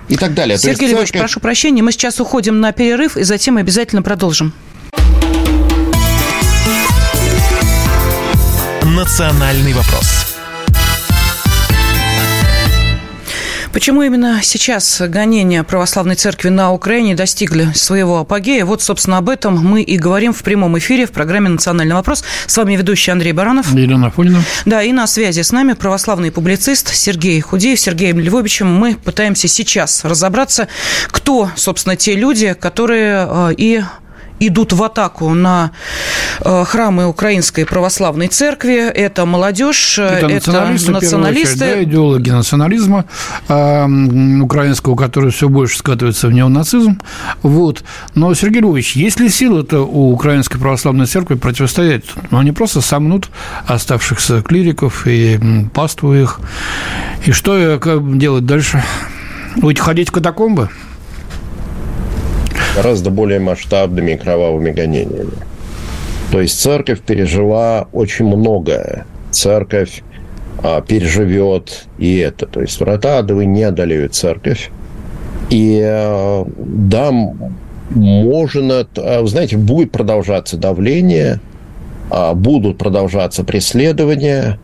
и 0.09 0.15
так 0.15 0.33
далее. 0.33 0.57
То 0.57 0.67
есть 0.67 0.79
Сергей 0.79 0.93
Львович, 0.93 1.09
церковь- 1.09 1.21
прошу 1.21 1.39
прощения, 1.39 1.81
мы 1.81 1.91
сейчас 1.91 2.19
уходим 2.19 2.59
на 2.59 2.71
перерыв 2.71 3.17
и 3.17 3.23
затем 3.23 3.57
обязательно 3.57 4.01
продолжим. 4.01 4.53
«Национальный 8.83 9.73
вопрос». 9.73 10.26
Почему 13.77 14.01
именно 14.01 14.39
сейчас 14.41 15.03
гонения 15.07 15.61
православной 15.61 16.15
церкви 16.15 16.49
на 16.49 16.73
Украине 16.73 17.13
достигли 17.13 17.71
своего 17.75 18.17
апогея? 18.17 18.65
Вот, 18.65 18.81
собственно, 18.81 19.19
об 19.19 19.29
этом 19.29 19.63
мы 19.63 19.83
и 19.83 19.99
говорим 19.99 20.33
в 20.33 20.41
прямом 20.41 20.79
эфире 20.79 21.05
в 21.05 21.11
программе 21.11 21.49
«Национальный 21.49 21.93
вопрос». 21.93 22.23
С 22.47 22.57
вами 22.57 22.75
ведущий 22.75 23.11
Андрей 23.11 23.33
Баранов. 23.33 23.71
Елена 23.71 24.07
Афонина. 24.07 24.41
Да, 24.65 24.81
и 24.81 24.91
на 24.91 25.05
связи 25.05 25.41
с 25.41 25.51
нами 25.51 25.73
православный 25.73 26.31
публицист 26.31 26.91
Сергей 26.91 27.39
Худеев. 27.39 27.79
Сергеем 27.79 28.19
Львовичем 28.19 28.67
мы 28.67 28.95
пытаемся 28.95 29.47
сейчас 29.47 30.03
разобраться, 30.03 30.67
кто, 31.09 31.51
собственно, 31.55 31.95
те 31.95 32.15
люди, 32.15 32.55
которые 32.59 33.27
э, 33.29 33.53
и 33.57 33.83
идут 34.39 34.73
в 34.73 34.83
атаку 34.83 35.33
на 35.33 35.71
э, 36.41 36.63
храмы 36.65 37.07
Украинской 37.07 37.65
Православной 37.65 38.27
Церкви. 38.27 38.87
Это 38.89 39.25
молодежь, 39.25 39.99
э, 39.99 40.03
Это 40.03 40.27
националисты, 40.27 40.91
в 40.91 40.99
первую 40.99 41.29
очередь, 41.29 41.59
да, 41.59 41.83
идеологи 41.83 42.29
национализма 42.29 43.05
м, 43.49 44.43
украинского, 44.43 44.95
который 44.95 45.31
все 45.31 45.49
больше 45.49 45.79
скатывается 45.79 46.27
в 46.27 46.33
неонацизм. 46.33 46.99
Вот. 47.41 47.83
Но, 48.15 48.33
Сергей 48.33 48.61
Львович, 48.61 48.95
есть 48.95 49.19
ли 49.19 49.29
силы-то 49.29 49.81
у 49.81 50.11
Украинской 50.11 50.57
Православной 50.57 51.05
Церкви 51.05 51.35
противостоять? 51.35 52.03
Ну, 52.31 52.37
они 52.37 52.51
просто 52.51 52.81
сомнут 52.81 53.29
оставшихся 53.65 54.41
клириков 54.41 55.07
и 55.07 55.39
паству 55.73 56.13
их. 56.13 56.39
И 57.25 57.31
что 57.31 57.57
э, 57.57 57.79
делать 58.15 58.45
дальше? 58.45 58.83
Будете 59.55 59.81
ходить 59.81 60.09
в 60.09 60.11
катакомбы? 60.11 60.69
Гораздо 62.77 63.09
более 63.09 63.39
масштабными 63.39 64.11
и 64.11 64.17
кровавыми 64.17 64.71
гонениями. 64.71 65.31
То 66.31 66.41
есть 66.41 66.59
церковь 66.59 67.01
пережила 67.01 67.87
очень 67.91 68.25
многое. 68.25 69.05
Церковь 69.31 70.03
а, 70.61 70.81
переживет 70.81 71.87
и 71.97 72.17
это. 72.17 72.45
То 72.45 72.61
есть 72.61 72.79
врата 72.79 73.17
адовы 73.17 73.45
не 73.45 73.63
одолеют 73.63 74.13
церковь. 74.13 74.69
И 75.49 75.81
а, 75.83 76.45
да, 76.55 77.11
можно, 77.89 78.87
а, 78.95 79.25
знаете, 79.25 79.57
будет 79.57 79.91
продолжаться 79.91 80.55
давление, 80.55 81.39
а, 82.11 82.35
будут 82.35 82.77
продолжаться 82.77 83.43
преследования. 83.43 84.59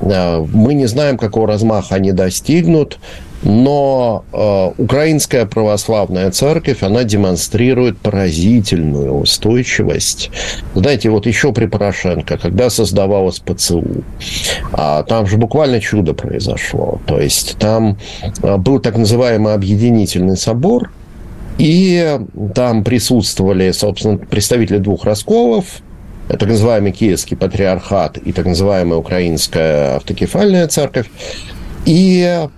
Мы 0.00 0.74
не 0.74 0.86
знаем, 0.86 1.16
какого 1.16 1.46
размаха 1.46 1.94
они 1.96 2.10
достигнут, 2.12 2.98
но 3.42 4.24
э, 4.32 4.70
Украинская 4.78 5.46
православная 5.46 6.30
церковь, 6.30 6.82
она 6.82 7.04
демонстрирует 7.04 7.98
поразительную 7.98 9.14
устойчивость. 9.14 10.30
Знаете, 10.74 11.10
вот 11.10 11.26
еще 11.26 11.52
при 11.52 11.66
Порошенко, 11.66 12.38
когда 12.38 12.70
создавалась 12.70 13.40
ПЦУ, 13.40 14.04
а, 14.72 15.02
там 15.02 15.26
же 15.26 15.36
буквально 15.36 15.80
чудо 15.80 16.14
произошло. 16.14 17.00
То 17.06 17.20
есть 17.20 17.56
там 17.58 17.98
а, 18.42 18.58
был 18.58 18.78
так 18.78 18.96
называемый 18.96 19.54
объединительный 19.54 20.36
собор, 20.36 20.92
и 21.58 22.18
там 22.54 22.82
присутствовали, 22.82 23.70
собственно, 23.72 24.18
представители 24.18 24.78
двух 24.78 25.04
расколов, 25.04 25.66
так 26.28 26.48
называемый 26.48 26.92
Киевский 26.92 27.36
патриархат 27.36 28.18
и 28.18 28.32
так 28.32 28.46
называемая 28.46 28.98
Украинская 28.98 29.96
автокефальная 29.96 30.66
церковь. 30.68 31.10
И 31.84 32.24
э, 32.24 32.48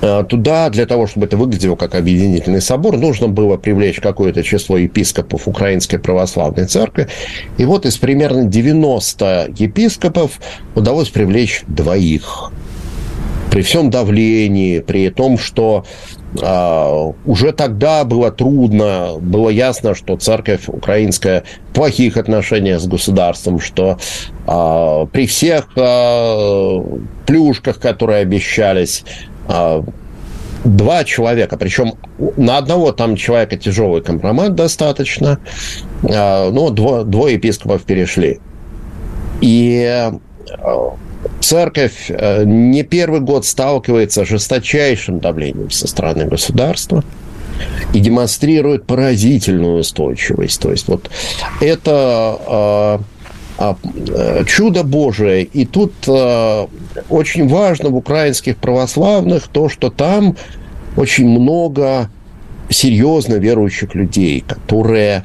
туда, 0.00 0.68
для 0.70 0.86
того, 0.86 1.06
чтобы 1.06 1.26
это 1.26 1.36
выглядело 1.36 1.74
как 1.74 1.94
объединительный 1.94 2.60
собор, 2.60 2.96
нужно 2.98 3.28
было 3.28 3.56
привлечь 3.56 3.98
какое-то 4.00 4.42
число 4.42 4.76
епископов 4.76 5.48
Украинской 5.48 5.98
Православной 5.98 6.66
Церкви. 6.66 7.08
И 7.56 7.64
вот 7.64 7.86
из 7.86 7.96
примерно 7.96 8.44
90 8.44 9.54
епископов 9.56 10.38
удалось 10.74 11.08
привлечь 11.08 11.62
двоих. 11.66 12.50
При 13.50 13.62
всем 13.62 13.88
давлении, 13.88 14.80
при 14.80 15.08
том, 15.08 15.38
что 15.38 15.86
а, 16.42 17.12
уже 17.24 17.52
тогда 17.52 18.04
было 18.04 18.30
трудно, 18.30 19.14
было 19.20 19.48
ясно, 19.48 19.94
что 19.94 20.16
церковь 20.16 20.68
украинская 20.68 21.44
в 21.70 21.74
плохих 21.74 22.16
отношениях 22.16 22.80
с 22.80 22.86
государством, 22.86 23.60
что 23.60 23.98
а, 24.46 25.06
при 25.06 25.26
всех 25.26 25.68
а, 25.76 26.84
плюшках, 27.26 27.78
которые 27.78 28.20
обещались, 28.20 29.04
два 30.66 31.04
человека, 31.04 31.56
причем 31.56 31.94
на 32.36 32.58
одного 32.58 32.92
там 32.92 33.16
человека 33.16 33.56
тяжелый 33.56 34.02
компромат 34.02 34.54
достаточно, 34.54 35.38
а, 36.02 36.50
но 36.50 36.70
дво- 36.70 37.04
двое 37.04 37.34
епископов 37.34 37.82
перешли. 37.84 38.40
И 39.40 40.10
а, 40.58 40.96
церковь 41.40 42.06
э, 42.08 42.44
не 42.44 42.82
первый 42.82 43.20
год 43.20 43.44
сталкивается 43.44 44.24
с 44.24 44.28
жесточайшим 44.28 45.18
давлением 45.20 45.70
со 45.70 45.86
стороны 45.86 46.24
государства 46.24 47.04
и 47.92 48.00
демонстрирует 48.00 48.86
поразительную 48.86 49.80
устойчивость. 49.80 50.60
То 50.60 50.70
есть 50.70 50.88
вот 50.88 51.10
это 51.60 51.90
а, 52.46 53.00
чудо 54.46 54.84
Божие. 54.84 55.44
И 55.44 55.64
тут 55.64 55.92
э, 56.06 56.66
очень 57.08 57.48
важно 57.48 57.90
в 57.90 57.96
украинских 57.96 58.56
православных 58.56 59.48
то, 59.48 59.68
что 59.68 59.90
там 59.90 60.36
очень 60.96 61.28
много 61.28 62.10
серьезно 62.68 63.34
верующих 63.34 63.94
людей, 63.94 64.44
которые 64.46 65.24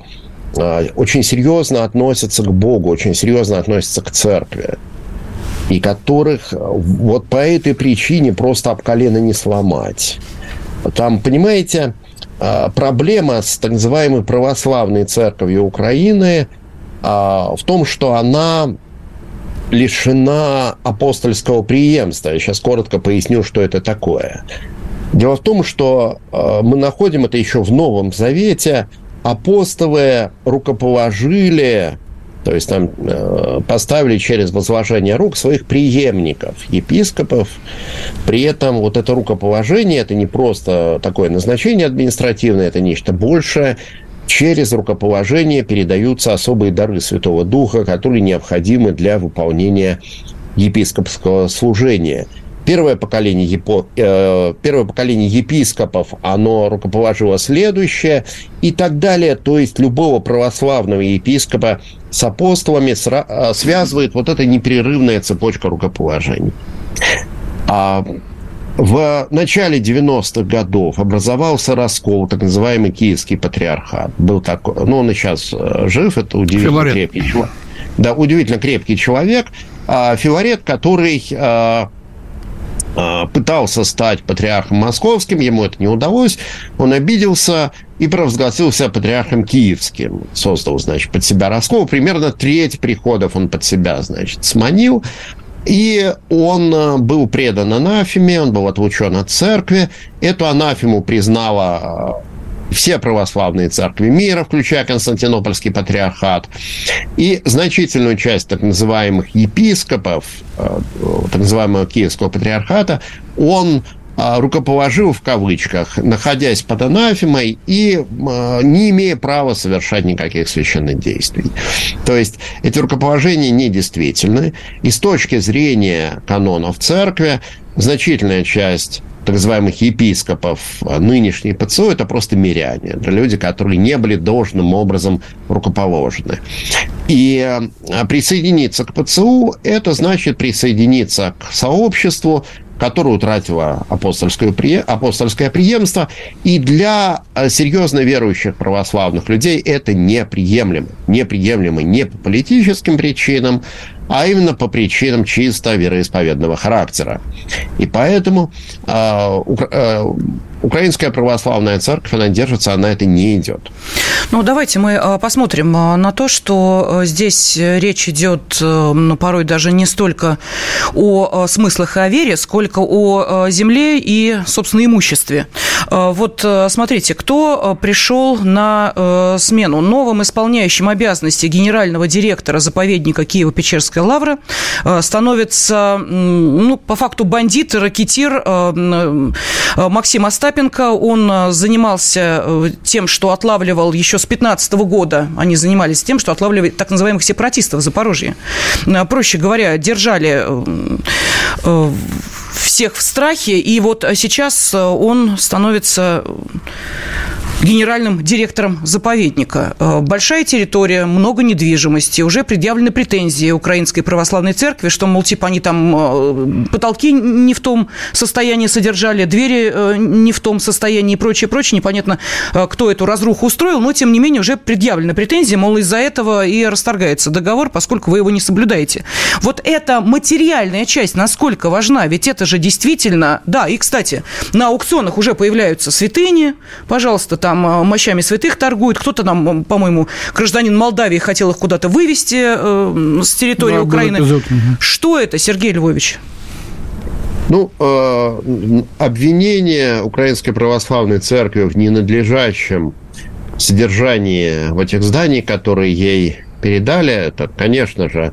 э, 0.56 0.88
очень 0.96 1.24
серьезно 1.24 1.84
относятся 1.84 2.44
к 2.44 2.54
Богу, 2.54 2.90
очень 2.90 3.14
серьезно 3.14 3.60
относятся 3.60 4.02
к 4.02 4.12
церкви 4.12 4.76
и 5.70 5.80
которых 5.80 6.54
э, 6.54 6.58
вот 6.58 7.28
по 7.28 7.38
этой 7.38 7.76
причине 7.76 8.34
просто 8.34 8.72
об 8.72 8.82
колено 8.82 9.18
не 9.18 9.34
сломать. 9.34 10.20
Там, 10.96 11.20
понимаете, 11.20 11.94
проблема 12.74 13.44
с 13.44 13.60
так 13.60 13.74
называемой 13.74 14.24
православной 14.24 15.04
церковью 15.04 15.64
Украины 15.64 16.48
в 17.01 17.60
том, 17.65 17.86
что 17.86 18.13
она 18.13 18.75
лишена 19.72 20.75
апостольского 20.84 21.63
преемства. 21.63 22.29
Я 22.29 22.39
сейчас 22.39 22.60
коротко 22.60 23.00
поясню, 23.00 23.43
что 23.43 23.62
это 23.62 23.81
такое. 23.81 24.43
Дело 25.13 25.36
в 25.36 25.41
том, 25.41 25.63
что 25.63 26.20
мы 26.31 26.77
находим 26.77 27.25
это 27.25 27.38
еще 27.38 27.63
в 27.63 27.72
Новом 27.72 28.13
Завете. 28.13 28.88
Апостолы 29.24 30.31
рукоположили 30.46 31.98
то 32.43 32.55
есть 32.55 32.70
там 32.70 32.89
э, 32.98 33.62
поставили 33.67 34.17
через 34.17 34.51
возложение 34.51 35.15
рук 35.15 35.38
своих 35.38 35.65
преемников, 35.65 36.55
епископов. 36.70 37.50
При 38.25 38.41
этом 38.41 38.79
вот 38.79 38.98
это 38.98 39.13
рукоположение, 39.13 40.00
это 40.00 40.15
не 40.15 40.25
просто 40.25 41.00
такое 41.03 41.29
назначение 41.29 41.86
административное, 41.86 42.67
это 42.67 42.81
нечто 42.81 43.13
большее. 43.13 43.77
Через 44.34 44.72
рукоположение 44.72 45.62
передаются 45.62 46.32
особые 46.32 46.72
дары 46.72 47.02
Святого 47.02 47.44
Духа, 47.44 47.84
которые 47.84 48.22
необходимы 48.22 48.94
для 48.94 49.20
выполнения 49.20 50.00
епископского 50.56 51.50
служения– 51.50 52.28
Первое 52.64 52.96
поколение, 52.96 53.46
епо, 53.46 53.88
э, 53.98 54.54
первое 54.62 54.86
поколение 54.86 55.28
епископов, 55.28 56.14
оно 56.22 56.70
рукоположило 56.70 57.40
следующее 57.40 58.24
и 58.62 58.72
так 58.72 59.00
далее. 59.00 59.36
То 59.36 59.58
есть 59.58 59.80
любого 59.80 60.20
православного 60.20 61.02
епископа 61.02 61.82
с 62.12 62.24
апостолами 62.24 62.94
сра, 62.94 63.26
э, 63.28 63.54
связывает 63.56 64.14
вот 64.14 64.30
эта 64.30 64.46
непрерывная 64.46 65.20
цепочка 65.22 65.70
рукоположений. 65.70 66.54
А 67.68 68.06
в 68.78 69.28
начале 69.32 69.80
90-х 69.80 70.44
годов 70.44 71.00
образовался 71.00 71.75
раскол, 71.75 72.28
так 72.28 72.42
называемый 72.42 72.92
Киевский 72.92 73.38
патриархат. 73.38 74.12
Был 74.18 74.42
такой, 74.42 74.86
ну, 74.86 75.00
он 75.00 75.12
и 75.12 75.13
сейчас 75.13 75.54
э, 75.54 75.88
жив, 75.88 76.18
это 76.18 76.38
удивительно 76.38 76.72
Филарет. 76.72 76.94
крепкий 76.94 77.28
человек. 77.28 77.51
Да, 77.98 78.13
удивительно 78.13 78.58
крепкий 78.58 78.98
человек. 78.98 79.48
А, 79.88 80.16
Филарет, 80.16 80.62
который 80.63 81.24
а, 81.38 81.90
а, 82.96 83.28
пытался 83.28 83.84
стать 83.84 84.24
патриархом 84.24 84.78
московским, 84.78 85.40
ему 85.40 85.63
это 85.63 85.75
не 85.80 85.88
удалось, 85.88 86.38
он 86.78 86.94
обиделся 86.94 87.72
и 88.00 88.08
провозгласил 88.08 88.72
себя 88.72 88.90
патриархом 88.90 89.44
киевским. 89.44 90.24
Создал, 90.34 90.80
значит, 90.80 91.12
под 91.12 91.24
себя 91.24 91.50
раскол. 91.50 91.86
Примерно 91.86 92.32
треть 92.32 92.80
приходов 92.80 93.36
он 93.36 93.48
под 93.48 93.63
себя, 93.63 94.01
значит, 94.01 94.44
сманил. 94.44 95.04
И 95.65 96.13
он 96.30 96.74
а, 96.74 96.98
был 96.98 97.27
предан 97.27 97.74
анафеме, 97.74 98.41
он 98.41 98.51
был 98.51 98.68
отлучен 98.68 99.15
от 99.15 99.30
церкви. 99.30 99.89
Эту 100.20 100.48
анафему 100.48 101.01
признала 101.01 101.77
а, 101.77 102.22
все 102.72 103.00
православные 103.00 103.70
церкви 103.70 104.10
мира, 104.10 104.44
включая 104.44 104.86
Константинопольский 104.86 105.72
патриархат, 105.72 106.48
и 107.18 107.41
значительную 107.46 108.18
часть 108.18 108.48
так 108.48 108.62
называемых 108.62 109.36
епископов, 109.36 110.25
э, 110.58 110.80
так 111.32 111.41
называемого 111.41 111.86
Киевского 111.86 112.30
патриархата, 112.30 113.01
он 113.38 113.77
э, 113.77 114.00
рукоположил 114.40 115.13
в 115.13 115.22
кавычках, 115.22 115.98
находясь 115.98 116.62
под 116.62 116.82
анафемой 116.84 117.58
и 117.66 117.96
э, 117.96 118.60
не 118.63 118.90
имея 118.92 119.16
права 119.16 119.54
совершать 119.54 120.06
никаких 120.06 120.50
священных 120.50 121.00
действий. 121.00 121.46
То 122.06 122.16
есть 122.16 122.40
эти 122.63 122.80
рукоположения 122.80 123.51
недействительны. 123.51 124.54
И 124.84 124.92
с 124.92 125.00
точки 125.00 125.40
зрения 125.40 126.22
канонов 126.28 126.80
церкви 126.80 127.42
значительная 127.75 128.44
часть 128.44 129.01
так 129.25 129.36
называемых 129.36 129.82
епископов 129.82 130.60
а, 130.82 131.00
нынешней 131.00 131.54
ПЦУ, 131.54 131.92
это 131.92 132.06
просто 132.06 132.36
миряне. 132.36 132.92
Это 132.96 133.12
люди, 133.12 133.38
которые 133.38 133.78
не 133.78 133.98
были 133.98 134.16
должным 134.16 134.74
образом 134.74 135.22
рукоположены. 135.48 136.40
И 137.08 137.40
а, 137.40 138.06
присоединиться 138.06 138.84
к 138.84 138.94
ПЦУ– 138.94 139.56
это 139.63 139.94
значит 139.94 140.38
присоединиться 140.38 141.36
к 141.38 141.54
сообществу, 141.54 142.46
которое 142.82 143.12
утратило 143.12 143.86
апостольское, 143.90 144.52
апостольское 144.88 145.52
преемство. 145.52 146.08
И 146.44 146.58
для 146.58 147.22
а, 147.36 147.48
серьезно 147.48 148.00
верующих 148.00 148.56
православных 148.56 149.30
людей 149.30 149.60
это 149.60 149.94
неприемлемо. 149.94 150.88
Неприемлемо 151.06 151.84
не 151.84 152.08
по 152.08 152.18
политическим 152.18 152.98
причинам, 152.98 153.62
а 154.10 154.26
именно 154.26 154.56
по 154.56 154.67
причинам 154.67 155.26
чисто 155.26 155.76
вероисповедного 155.76 156.58
характера. 156.58 157.22
И 157.78 157.86
поэтому 157.86 158.52
э, 158.88 159.41
э, 159.72 160.06
Украинская 160.63 161.12
православная 161.12 161.80
церковь, 161.80 162.13
она 162.13 162.30
держится, 162.30 162.74
она 162.74 162.91
это 162.91 163.06
не 163.06 163.38
идет. 163.38 163.72
Ну, 164.32 164.44
давайте 164.44 164.80
мы 164.80 164.96
а, 164.96 165.17
посмотрим 165.17 165.76
а, 165.76 165.98
на 165.98 166.13
то, 166.13 166.30
что 166.30 166.88
а, 166.88 167.06
здесь 167.06 167.58
речь 167.58 168.08
идет, 168.08 168.60
ну, 168.62 169.17
порой 169.17 169.44
даже 169.44 169.74
не 169.74 169.86
столько 169.86 170.38
о 170.96 171.48
смыслах 171.48 171.98
и 171.98 172.00
о 172.00 172.08
вере, 172.08 172.38
сколько 172.38 172.80
о 172.80 173.50
земле 173.50 174.00
и, 174.00 174.38
собственно, 174.46 174.86
имуществе. 174.86 175.48
Вот 175.89 176.46
смотрите, 176.70 177.13
кто 177.13 177.78
пришел 177.82 178.38
на 178.38 179.38
смену 179.38 179.82
новым 179.82 180.22
исполняющим 180.22 180.88
обязанности 180.89 181.48
генерального 181.48 182.08
директора 182.08 182.60
заповедника 182.60 183.24
Киево-Печерская 183.24 184.04
лавра 184.04 184.38
становится, 185.02 185.98
ну, 185.98 186.78
по 186.78 186.96
факту 186.96 187.26
бандит, 187.26 187.74
ракетир 187.76 188.44
Максим 189.76 190.26
Остапенко. 190.26 190.91
Он 190.91 191.32
э, 191.32 191.52
занимался 191.52 192.44
э, 192.44 192.70
тем, 192.84 193.08
что 193.08 193.32
отлавливал 193.32 193.94
еще 193.94 194.20
с 194.21 194.25
15 194.25 194.73
года. 194.73 195.29
Они 195.38 195.55
занимались 195.55 196.03
тем, 196.03 196.19
что 196.19 196.31
отлавливали 196.31 196.69
так 196.69 196.89
называемых 196.89 197.23
сепаратистов 197.23 197.79
в 197.79 197.84
Запорожье. 197.84 198.36
Э, 198.86 199.05
проще 199.05 199.38
говоря, 199.38 199.77
держали 199.77 200.45
всех 202.53 202.95
в 202.95 203.01
страхе, 203.01 203.60
и 203.60 203.79
вот 203.79 204.05
сейчас 204.15 204.73
он 204.73 205.38
становится 205.38 206.23
генеральным 207.63 208.24
директором 208.24 208.80
заповедника. 208.84 209.76
Э, 209.80 210.00
большая 210.02 210.43
территория, 210.43 211.06
много 211.06 211.43
недвижимости. 211.43 212.21
Уже 212.21 212.43
предъявлены 212.43 212.91
претензии 212.91 213.52
Украинской 213.52 214.02
Православной 214.02 214.54
Церкви, 214.54 214.89
что, 214.89 215.08
мол, 215.08 215.24
типа 215.24 215.47
они 215.47 215.60
там 215.60 215.95
э, 215.95 216.65
потолки 216.71 217.12
не 217.12 217.54
в 217.54 217.60
том 217.60 217.89
состоянии 218.13 218.67
содержали, 218.67 219.26
двери 219.26 219.71
э, 219.74 219.95
не 219.97 220.32
в 220.32 220.39
том 220.39 220.60
состоянии 220.60 221.13
и 221.13 221.17
прочее, 221.17 221.47
прочее. 221.47 221.78
Непонятно, 221.78 222.19
кто 222.69 222.91
эту 222.91 223.06
разруху 223.06 223.45
устроил, 223.45 223.80
но, 223.80 223.93
тем 223.93 224.12
не 224.12 224.19
менее, 224.19 224.41
уже 224.41 224.58
предъявлены 224.58 225.13
претензии, 225.13 225.56
мол, 225.56 225.78
из-за 225.78 225.97
этого 225.97 226.45
и 226.45 226.65
расторгается 226.65 227.30
договор, 227.30 227.69
поскольку 227.69 228.12
вы 228.12 228.17
его 228.17 228.32
не 228.32 228.39
соблюдаете. 228.39 229.06
Вот 229.41 229.62
эта 229.63 230.02
материальная 230.02 230.86
часть 230.86 231.15
насколько 231.15 231.69
важна? 231.69 232.08
Ведь 232.08 232.28
это 232.28 232.45
же 232.45 232.58
действительно... 232.58 233.41
Да, 233.45 233.67
и, 233.67 233.78
кстати, 233.78 234.24
на 234.54 234.67
аукционах 234.67 235.17
уже 235.17 235.36
появляются 235.36 235.91
святыни, 235.91 236.56
пожалуйста, 236.88 237.38
там 237.38 237.51
там 237.52 237.68
э, 237.68 237.84
мощами 237.84 238.22
святых 238.22 238.56
торгуют, 238.56 238.98
кто-то 238.98 239.24
там, 239.24 239.66
по-моему, 239.66 240.08
гражданин 240.34 240.76
Молдавии 240.78 241.18
хотел 241.18 241.52
их 241.52 241.58
куда-то 241.58 241.90
вывести 241.90 242.42
э, 242.42 243.22
с 243.24 243.36
территории 243.36 243.76
да, 243.76 243.82
Украины. 243.82 244.18
Эпизод. 244.18 244.44
Что 244.80 245.20
это, 245.20 245.38
Сергей 245.38 245.74
Львович? 245.74 246.18
Ну, 247.50 247.70
э, 247.78 248.82
обвинение 249.00 250.02
Украинской 250.02 250.54
Православной 250.54 251.20
Церкви 251.20 251.64
в 251.64 251.76
ненадлежащем 251.76 252.94
содержании 253.58 254.72
в 254.72 254.80
этих 254.80 255.04
зданиях, 255.04 255.46
которые 255.46 255.94
ей 255.94 256.46
передали, 256.62 257.14
это, 257.14 257.50
конечно 257.50 258.08
же, 258.08 258.32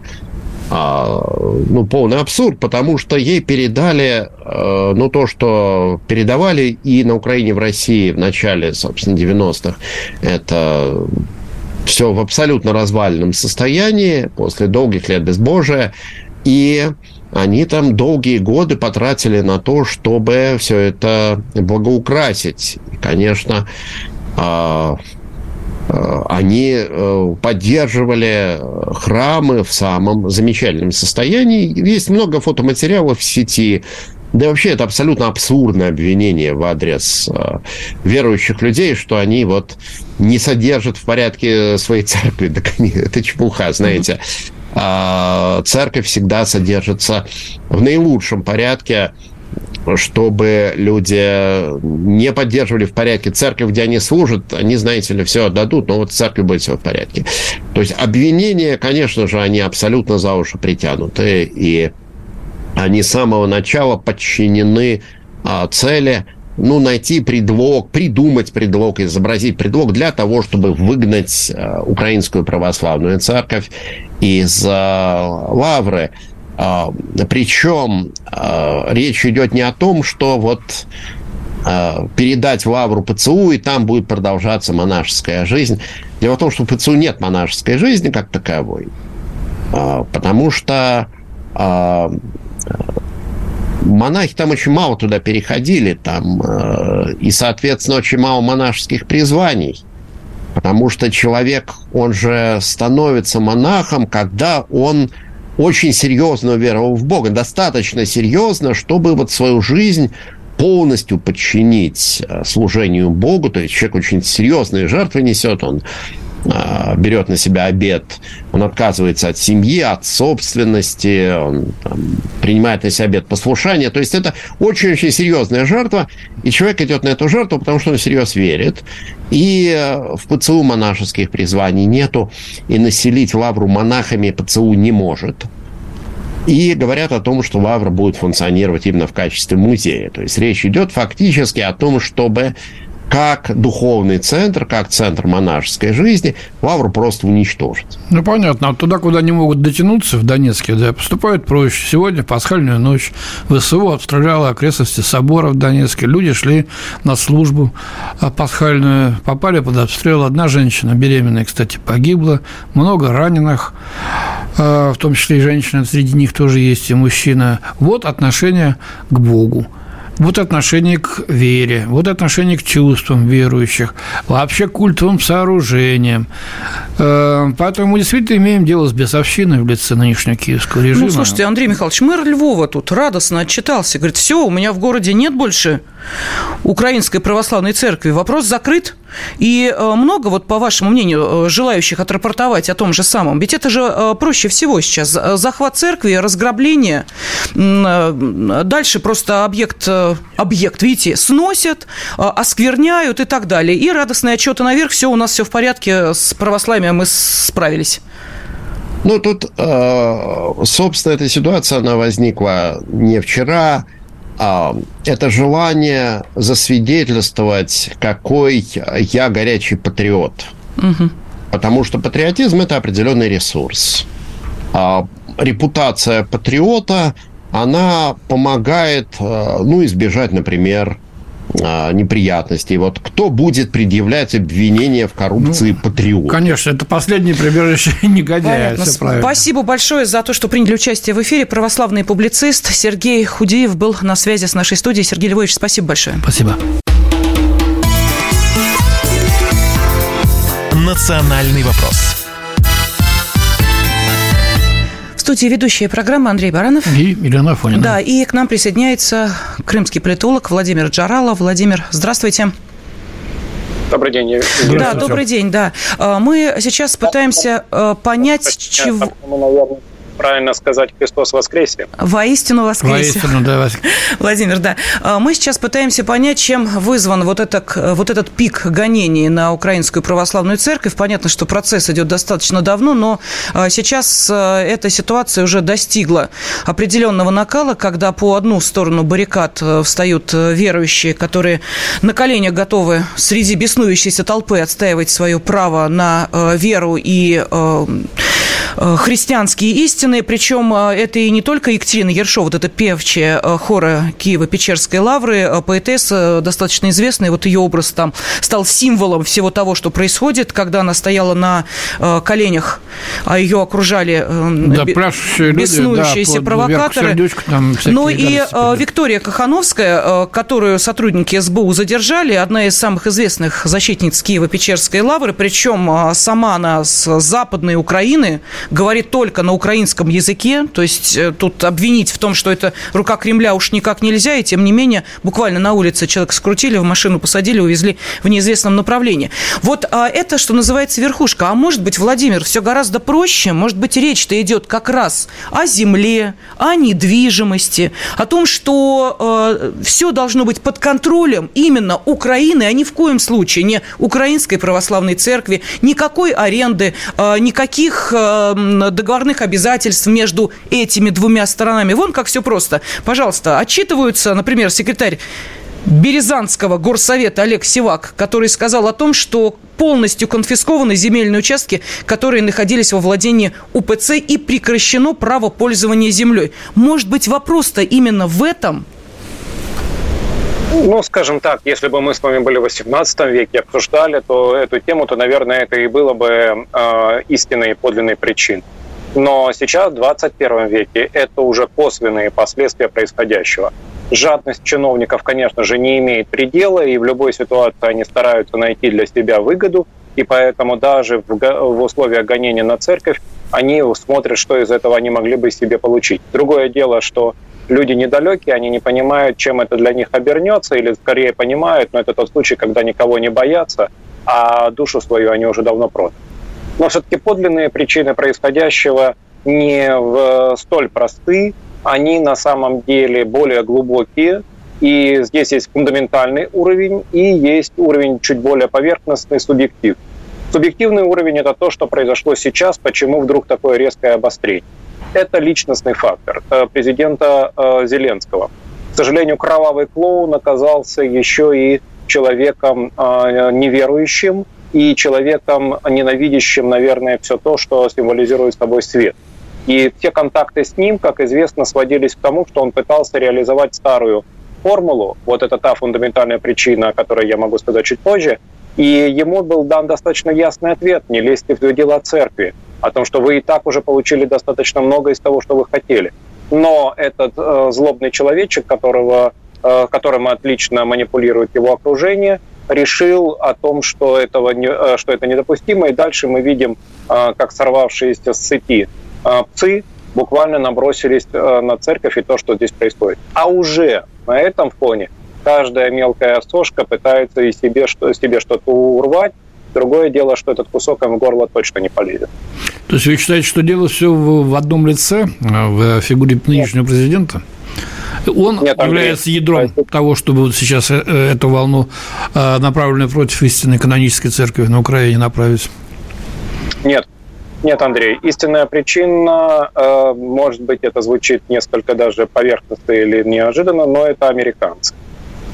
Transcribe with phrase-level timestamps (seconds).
[0.71, 7.51] ну, полный абсурд, потому что ей передали, э, ну, то, что передавали и на Украине,
[7.51, 9.77] и в России в начале, собственно, 90-х.
[10.21, 11.07] Это
[11.87, 15.95] все в абсолютно развальном состоянии после долгих лет безбожия.
[16.45, 16.91] И
[17.33, 22.79] они там долгие годы потратили на то, чтобы все это благоукрасить.
[22.93, 23.67] И, конечно,
[24.37, 24.99] а,
[25.89, 28.61] они э, поддерживали
[28.93, 31.73] храмы в самом замечательном состоянии.
[31.89, 33.83] Есть много фотоматериалов в сети.
[34.33, 37.59] Да и вообще это абсолютно абсурдное обвинение в адрес э,
[38.05, 39.79] верующих людей, что они вот
[40.19, 42.53] не содержат в порядке своей церкви.
[42.79, 44.21] Они, это чепуха, знаете.
[44.75, 47.27] А, церковь всегда содержится
[47.71, 49.13] в наилучшем порядке
[49.97, 55.89] чтобы люди не поддерживали в порядке церковь, где они служат, они, знаете ли, все отдадут,
[55.89, 57.25] но вот церкви будет все в порядке.
[57.75, 61.91] То есть обвинения, конечно же, они абсолютно за уши притянуты, и
[62.75, 65.03] они с самого начала подчинены
[65.45, 66.25] а, цели–
[66.59, 73.71] ну, найти предлог, придумать предлог, изобразить предлог для того, чтобы выгнать э, украинскую православную церковь
[74.21, 76.11] из э, Лавры.
[76.59, 76.87] Э,
[77.31, 78.13] причем
[78.91, 80.87] речь идет не о том, что вот
[82.17, 85.81] передать в Лавру ПЦУ, и там будет продолжаться монашеская жизнь.
[86.21, 88.89] Дело в том, что в ПЦУ нет монашеской жизни как таковой,
[89.71, 91.09] потому что
[93.83, 96.41] монахи там очень мало туда переходили, там,
[97.21, 99.83] и, соответственно, очень мало монашеских призваний.
[100.55, 105.11] Потому что человек, он же становится монахом, когда он
[105.59, 110.11] очень серьезно веровал в Бога, достаточно серьезно, чтобы вот свою жизнь
[110.57, 115.83] полностью подчинить э, служению Богу, то есть человек очень серьезные жертвы несет, он
[116.97, 118.05] берет на себя обед,
[118.53, 123.91] он отказывается от семьи, от собственности, он там, принимает на себя обед послушания.
[123.91, 126.09] То есть это очень-очень серьезная жертва,
[126.43, 128.85] и человек идет на эту жертву, потому что он всерьез верит.
[129.31, 132.31] И э, в ПЦУ монашеских призваний нету,
[132.69, 135.45] и населить лавру монахами ПЦУ не может.
[136.47, 140.09] И говорят о том, что Лавра будет функционировать именно в качестве музея.
[140.09, 142.55] То есть речь идет фактически о том, чтобы
[143.09, 147.99] как духовный центр, как центр монашеской жизни, Лавру просто уничтожить.
[148.11, 148.69] Ну, понятно.
[148.69, 151.87] А туда, куда они могут дотянуться, в Донецке, да, поступают проще.
[151.87, 153.13] Сегодня, пасхальную ночь,
[153.49, 156.07] ВСУ обстреляла окрестности собора в Донецке.
[156.07, 156.67] Люди шли
[157.05, 157.73] на службу
[158.37, 160.25] пасхальную, попали под обстрел.
[160.25, 162.41] Одна женщина, беременная, кстати, погибла.
[162.75, 163.73] Много раненых,
[164.59, 167.61] а, в том числе и женщины, среди них тоже есть и мужчина.
[167.81, 168.77] Вот отношение
[169.11, 169.67] к Богу
[170.19, 173.95] вот отношение к вере, вот отношение к чувствам верующих,
[174.27, 176.27] вообще к культовым сооружениям.
[176.99, 181.07] Э, поэтому мы действительно имеем дело с бесовщиной в лице нынешнего киевского режима.
[181.07, 183.99] Ну, слушайте, Андрей Михайлович, мэр Львова тут радостно отчитался.
[183.99, 185.81] Говорит, все, у меня в городе нет больше
[186.65, 188.11] Украинской православной церкви.
[188.11, 188.97] Вопрос закрыт.
[189.39, 193.39] И э, много, вот по вашему мнению, э, желающих отрапортовать о том же самом.
[193.41, 195.17] Ведь это же э, проще всего сейчас.
[195.35, 197.07] Захват церкви, разграбление.
[197.55, 199.89] Дальше просто объект,
[200.37, 203.77] объект, видите, сносят, оскверняют и так далее.
[203.77, 208.01] И радостные отчеты наверх, все, у нас все в порядке, с православием мы справились.
[209.05, 209.47] Ну, тут,
[210.65, 213.85] собственно, эта ситуация, она возникла не вчера,
[214.39, 218.65] это желание засвидетельствовать, какой
[219.13, 220.45] я горячий патриот.
[220.77, 221.11] Угу.
[221.51, 224.07] Потому что патриотизм– это определенный ресурс.
[224.73, 227.15] А репутация патриота,
[227.51, 230.99] она помогает а, ну, избежать, например,
[231.63, 232.77] а, неприятностей.
[232.77, 236.31] Вот кто будет предъявлять обвинения в коррупции ну, патриот?
[236.31, 238.77] Конечно, это последнее прибежище негодяя.
[238.77, 241.47] Спасибо большое за то, что приняли участие в эфире.
[241.47, 245.05] Православный публицист Сергей Худеев был на связи с нашей студией.
[245.05, 246.17] Сергей Львович, спасибо большое.
[246.23, 246.57] Спасибо.
[250.75, 252.18] Национальный вопрос
[255.29, 256.87] студии ведущая программы Андрей Баранов.
[256.87, 257.83] И Елена Афонина.
[257.83, 259.31] Да, и к нам присоединяется
[259.67, 261.35] крымский политолог Владимир Джарала.
[261.35, 262.51] Владимир, здравствуйте.
[263.91, 264.41] Добрый день.
[264.79, 265.75] Да, добрый день, да.
[265.99, 269.13] А, мы сейчас пытаемся э, понять, чего
[270.19, 271.89] правильно сказать Христос воскресе.
[271.97, 273.19] Воистину воскресе.
[273.21, 273.69] Воистину, да.
[274.19, 274.77] Владимир, да.
[275.01, 277.63] А, мы сейчас пытаемся понять, чем вызван вот, это,
[277.95, 280.95] вот этот пик гонений на Украинскую Православную Церковь.
[280.97, 283.21] Понятно, что процесс идет достаточно давно, но
[283.55, 286.31] а, сейчас а, эта ситуация уже достигла
[286.67, 291.61] определенного накала, когда по одну сторону баррикад встают верующие, которые
[292.03, 297.45] на коленях готовы среди беснующейся толпы отстаивать свое право на веру и
[298.79, 304.13] христианские истины, причем а, это и не только Екатерина Ершова, вот эта певчая а, хора
[304.19, 309.91] Киева-Печерской лавры, а, поэтесса, достаточно известная, вот ее образ там стал символом всего того, что
[309.91, 311.65] происходит, когда она стояла на
[312.25, 312.81] коленях,
[313.25, 317.31] а ее окружали да, беснующиеся люди, да, провокаторы.
[317.47, 318.43] Там ну и
[318.77, 326.55] Виктория Кахановская, которую сотрудники СБУ задержали, одна из самых известных защитниц Киева-Печерской лавры, причем сама
[326.55, 332.19] она с западной Украины, говорит только на украинском языке, то есть э, тут обвинить в
[332.19, 336.07] том, что это рука Кремля уж никак нельзя, и тем не менее буквально на улице
[336.07, 339.31] человека скрутили, в машину посадили, увезли в неизвестном направлении.
[339.63, 341.49] Вот а это, что называется, верхушка.
[341.49, 346.35] А может быть, Владимир, все гораздо проще, может быть, речь-то идет как раз о земле,
[346.57, 352.85] о недвижимости, о том, что э, все должно быть под контролем именно Украины, а ни
[352.85, 358.55] в коем случае не Украинской православной церкви, никакой аренды, э, никаких э,
[358.91, 361.95] договорных обязательств между этими двумя сторонами.
[361.95, 362.81] Вон как все просто.
[363.05, 365.19] Пожалуйста, отчитываются, например, секретарь
[365.87, 372.93] Березанского горсовета Олег Сивак, который сказал о том, что полностью конфискованы земельные участки, которые находились
[372.93, 376.53] во владении УПЦ и прекращено право пользования землей.
[376.75, 378.85] Может быть, вопрос-то именно в этом?
[380.81, 384.79] Ну, скажем так, если бы мы с вами были в 18 веке обсуждали, то эту
[384.79, 388.63] тему, то, наверное, это и было бы э, истинной и подлинной причиной.
[389.17, 393.73] Но сейчас, в 21 веке, это уже косвенные последствия происходящего.
[394.13, 399.07] Жадность чиновников, конечно же, не имеет предела, и в любой ситуации они стараются найти для
[399.07, 404.71] себя выгоду, и поэтому даже в, в условиях гонения на церковь они смотрят, что из
[404.71, 406.21] этого они могли бы себе получить.
[406.33, 407.35] Другое дело, что
[407.69, 412.15] люди недалекие, они не понимают, чем это для них обернется, или скорее понимают, но это
[412.15, 413.91] тот случай, когда никого не боятся,
[414.25, 416.15] а душу свою они уже давно продали.
[416.79, 421.55] Но все-таки подлинные причины происходящего не в столь просты,
[421.85, 424.43] они на самом деле более глубокие,
[424.81, 429.97] и здесь есть фундаментальный уровень и есть уровень чуть более поверхностный, субъектив.
[430.53, 434.65] Субъективный уровень– это то, что произошло сейчас, почему вдруг такое резкое обострение.
[435.15, 438.51] Это личностный фактор э, президента э, Зеленского.
[438.93, 447.39] К сожалению, кровавый клоун оказался еще и человеком э, неверующим и человеком ненавидящим, наверное, все
[447.39, 449.17] то, что символизирует собой свет–
[449.69, 454.25] и все контакты с ним, как известно, сводились к тому, что он пытался реализовать старую
[454.63, 455.19] формулу.
[455.27, 458.39] Вот это та фундаментальная причина, о которой я могу сказать чуть позже.
[458.79, 463.21] И ему был дан достаточно ясный ответ– не лезьте в дела церкви, о том, что
[463.21, 466.13] вы и так уже получили достаточно много из того, что вы хотели.
[466.51, 473.83] Но этот э, злобный человечек, которого, э, которым отлично манипулирует его окружение, решил о том,
[473.83, 475.89] что, этого не, э, что это недопустимо.
[475.89, 476.77] И дальше мы видим,
[477.09, 478.89] э, как сорвавшиеся с сети
[479.25, 483.19] а, псы буквально набросились э, на церковь и то, что здесь происходит.
[483.35, 485.11] А уже на этом фоне
[485.45, 489.33] каждая мелкая сошка пытается и себе, что, себе что-то урвать,
[489.75, 492.31] Другое дело, что этот кусок им в горло точно не полезет.
[492.87, 496.91] То есть вы считаете, что дело все в, одном лице, э, в фигуре нынешнего Нет.
[496.91, 497.43] президента?
[498.27, 499.85] Он Нет, является ядром это...
[499.85, 500.97] того, чтобы вот сейчас э,
[501.35, 501.89] эту волну,
[502.35, 505.71] направленную против истинной канонической церкви на Украине, направить?
[506.85, 507.07] Нет,
[507.63, 514.07] нет, Андрей, истинная причина, э, может быть, это звучит несколько даже поверхностно или неожиданно, но
[514.07, 514.95] это американцы.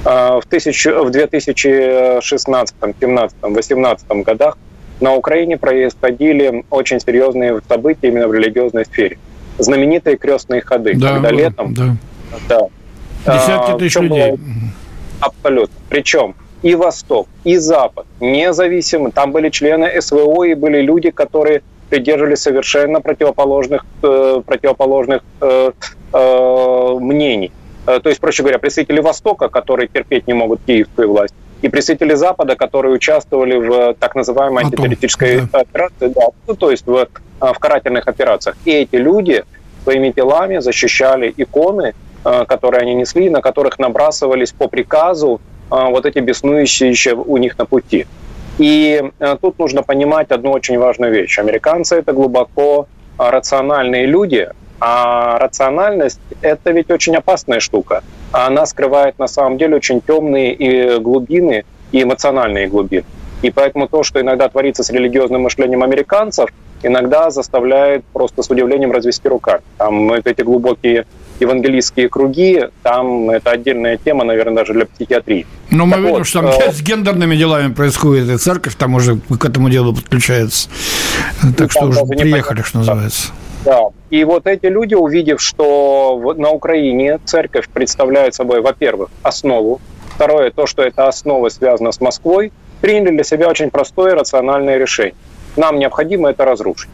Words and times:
Э, 0.04 0.40
в, 0.40 0.46
тысяч, 0.48 0.84
в 0.86 1.10
2016, 1.10 2.74
2017, 2.80 3.36
2018 3.40 4.06
годах 4.24 4.58
на 5.00 5.14
Украине 5.14 5.56
происходили 5.56 6.64
очень 6.70 7.00
серьезные 7.00 7.60
события 7.68 8.08
именно 8.08 8.28
в 8.28 8.34
религиозной 8.34 8.84
сфере. 8.84 9.18
Знаменитые 9.58 10.16
крестные 10.16 10.60
ходы, 10.60 10.94
да, 10.94 11.14
когда 11.14 11.30
летом... 11.30 11.74
Да. 11.74 11.96
Да. 12.48 12.60
Десятки 13.24 13.70
а, 13.70 13.78
тысяч 13.78 13.96
людей. 13.96 14.32
Было... 14.32 14.38
Абсолютно. 15.20 15.74
Причем 15.88 16.34
и 16.62 16.74
Восток, 16.74 17.28
и 17.44 17.56
Запад, 17.56 18.06
независимо. 18.20 19.10
Там 19.10 19.32
были 19.32 19.50
члены 19.50 20.00
СВО 20.00 20.44
и 20.44 20.54
были 20.54 20.80
люди, 20.80 21.10
которые 21.10 21.62
придерживались 21.90 22.40
совершенно 22.40 23.00
противоположных, 23.00 23.84
э, 24.02 24.42
противоположных 24.44 25.22
э, 25.40 25.72
э, 26.12 26.96
мнений. 27.00 27.52
Э, 27.86 28.00
то 28.00 28.08
есть, 28.08 28.20
проще 28.20 28.42
говоря, 28.42 28.58
представители 28.58 29.00
Востока, 29.00 29.48
которые 29.48 29.88
терпеть 29.88 30.26
не 30.26 30.34
могут 30.34 30.60
киевскую 30.66 31.08
власть, 31.10 31.34
и 31.62 31.68
представители 31.68 32.14
Запада, 32.14 32.56
которые 32.56 32.94
участвовали 32.94 33.56
в 33.56 33.94
так 33.94 34.14
называемой 34.14 34.64
антитеррористической 34.64 35.40
да. 35.52 35.60
операции, 35.60 36.08
да, 36.08 36.26
ну, 36.46 36.54
то 36.54 36.70
есть 36.70 36.86
в, 36.86 36.96
э, 36.96 37.06
в 37.40 37.58
карательных 37.58 38.08
операциях. 38.08 38.56
И 38.64 38.70
эти 38.70 38.96
люди 38.96 39.44
своими 39.82 40.10
телами 40.10 40.58
защищали 40.58 41.32
иконы, 41.36 41.94
э, 42.24 42.44
которые 42.46 42.82
они 42.82 42.94
несли, 42.94 43.30
на 43.30 43.40
которых 43.40 43.78
набрасывались 43.78 44.52
по 44.52 44.68
приказу 44.68 45.40
вот 45.70 46.06
эти 46.06 46.18
беснующие 46.18 47.14
у 47.14 47.38
них 47.38 47.58
на 47.58 47.64
пути. 47.64 48.06
И 48.58 49.02
э, 49.18 49.36
тут 49.40 49.58
нужно 49.58 49.82
понимать 49.82 50.30
одну 50.30 50.52
очень 50.52 50.78
важную 50.78 51.12
вещь. 51.12 51.38
Американцы 51.38 51.96
это 51.96 52.12
глубоко 52.12 52.86
рациональные 53.18 54.06
люди, 54.06 54.48
а 54.80 55.38
рациональность– 55.38 56.20
это 56.42 56.70
ведь 56.72 56.90
очень 56.90 57.16
опасная 57.16 57.60
штука. 57.60 58.02
Она 58.32 58.66
скрывает 58.66 59.18
на 59.18 59.26
самом 59.26 59.58
деле 59.58 59.76
очень 59.76 60.00
темные 60.00 60.52
и 60.52 60.98
глубины, 60.98 61.64
и 61.92 62.02
эмоциональные 62.02 62.66
глубины. 62.66 63.04
И 63.42 63.50
поэтому 63.50 63.88
то, 63.88 64.02
что 64.02 64.20
иногда 64.20 64.48
творится 64.48 64.82
с 64.82 64.90
религиозным 64.90 65.42
мышлением 65.42 65.82
американцев, 65.82 66.50
иногда 66.82 67.30
заставляет 67.30 68.04
просто 68.06 68.42
с 68.42 68.50
удивлением 68.50 68.92
развести 68.92 69.28
руками. 69.28 69.62
Там 69.78 70.12
эти 70.12 70.42
глубокие 70.42 71.06
евангелистские 71.40 72.08
круги, 72.08 72.68
там 72.82 73.30
это 73.30 73.50
отдельная 73.50 73.96
тема, 73.96 74.24
наверное, 74.24 74.56
даже 74.56 74.72
для 74.72 74.86
психиатрии. 74.86 75.46
Но 75.70 75.86
мы 75.86 75.92
так 75.92 76.00
видим, 76.00 76.14
вот, 76.14 76.26
что 76.26 76.40
там 76.40 76.50
э... 76.50 76.72
с 76.72 76.80
гендерными 76.80 77.36
делами 77.36 77.72
происходит, 77.72 78.28
и 78.30 78.36
церковь 78.38 78.76
там 78.76 78.94
уже 78.94 79.16
к 79.16 79.44
этому 79.44 79.68
делу 79.68 79.94
подключается. 79.94 80.68
Так 81.56 81.70
что 81.70 81.86
уже 81.86 82.04
приехали, 82.04 82.62
что 82.62 82.78
называется. 82.78 83.28
Да. 83.28 83.43
И 84.10 84.24
вот 84.24 84.46
эти 84.46 84.66
люди, 84.66 84.94
увидев, 84.94 85.40
что 85.40 86.34
на 86.36 86.50
Украине 86.50 87.18
церковь 87.24 87.68
представляет 87.68 88.34
собой, 88.34 88.60
во-первых, 88.60 89.10
основу, 89.22 89.80
второе, 90.14 90.50
то, 90.50 90.66
что 90.66 90.82
эта 90.82 91.08
основа 91.08 91.48
связана 91.48 91.92
с 91.92 92.00
Москвой, 92.00 92.52
приняли 92.80 93.14
для 93.14 93.24
себя 93.24 93.48
очень 93.48 93.70
простое 93.70 94.14
рациональное 94.14 94.76
решение. 94.76 95.14
Нам 95.56 95.78
необходимо 95.78 96.30
это 96.30 96.44
разрушить. 96.44 96.90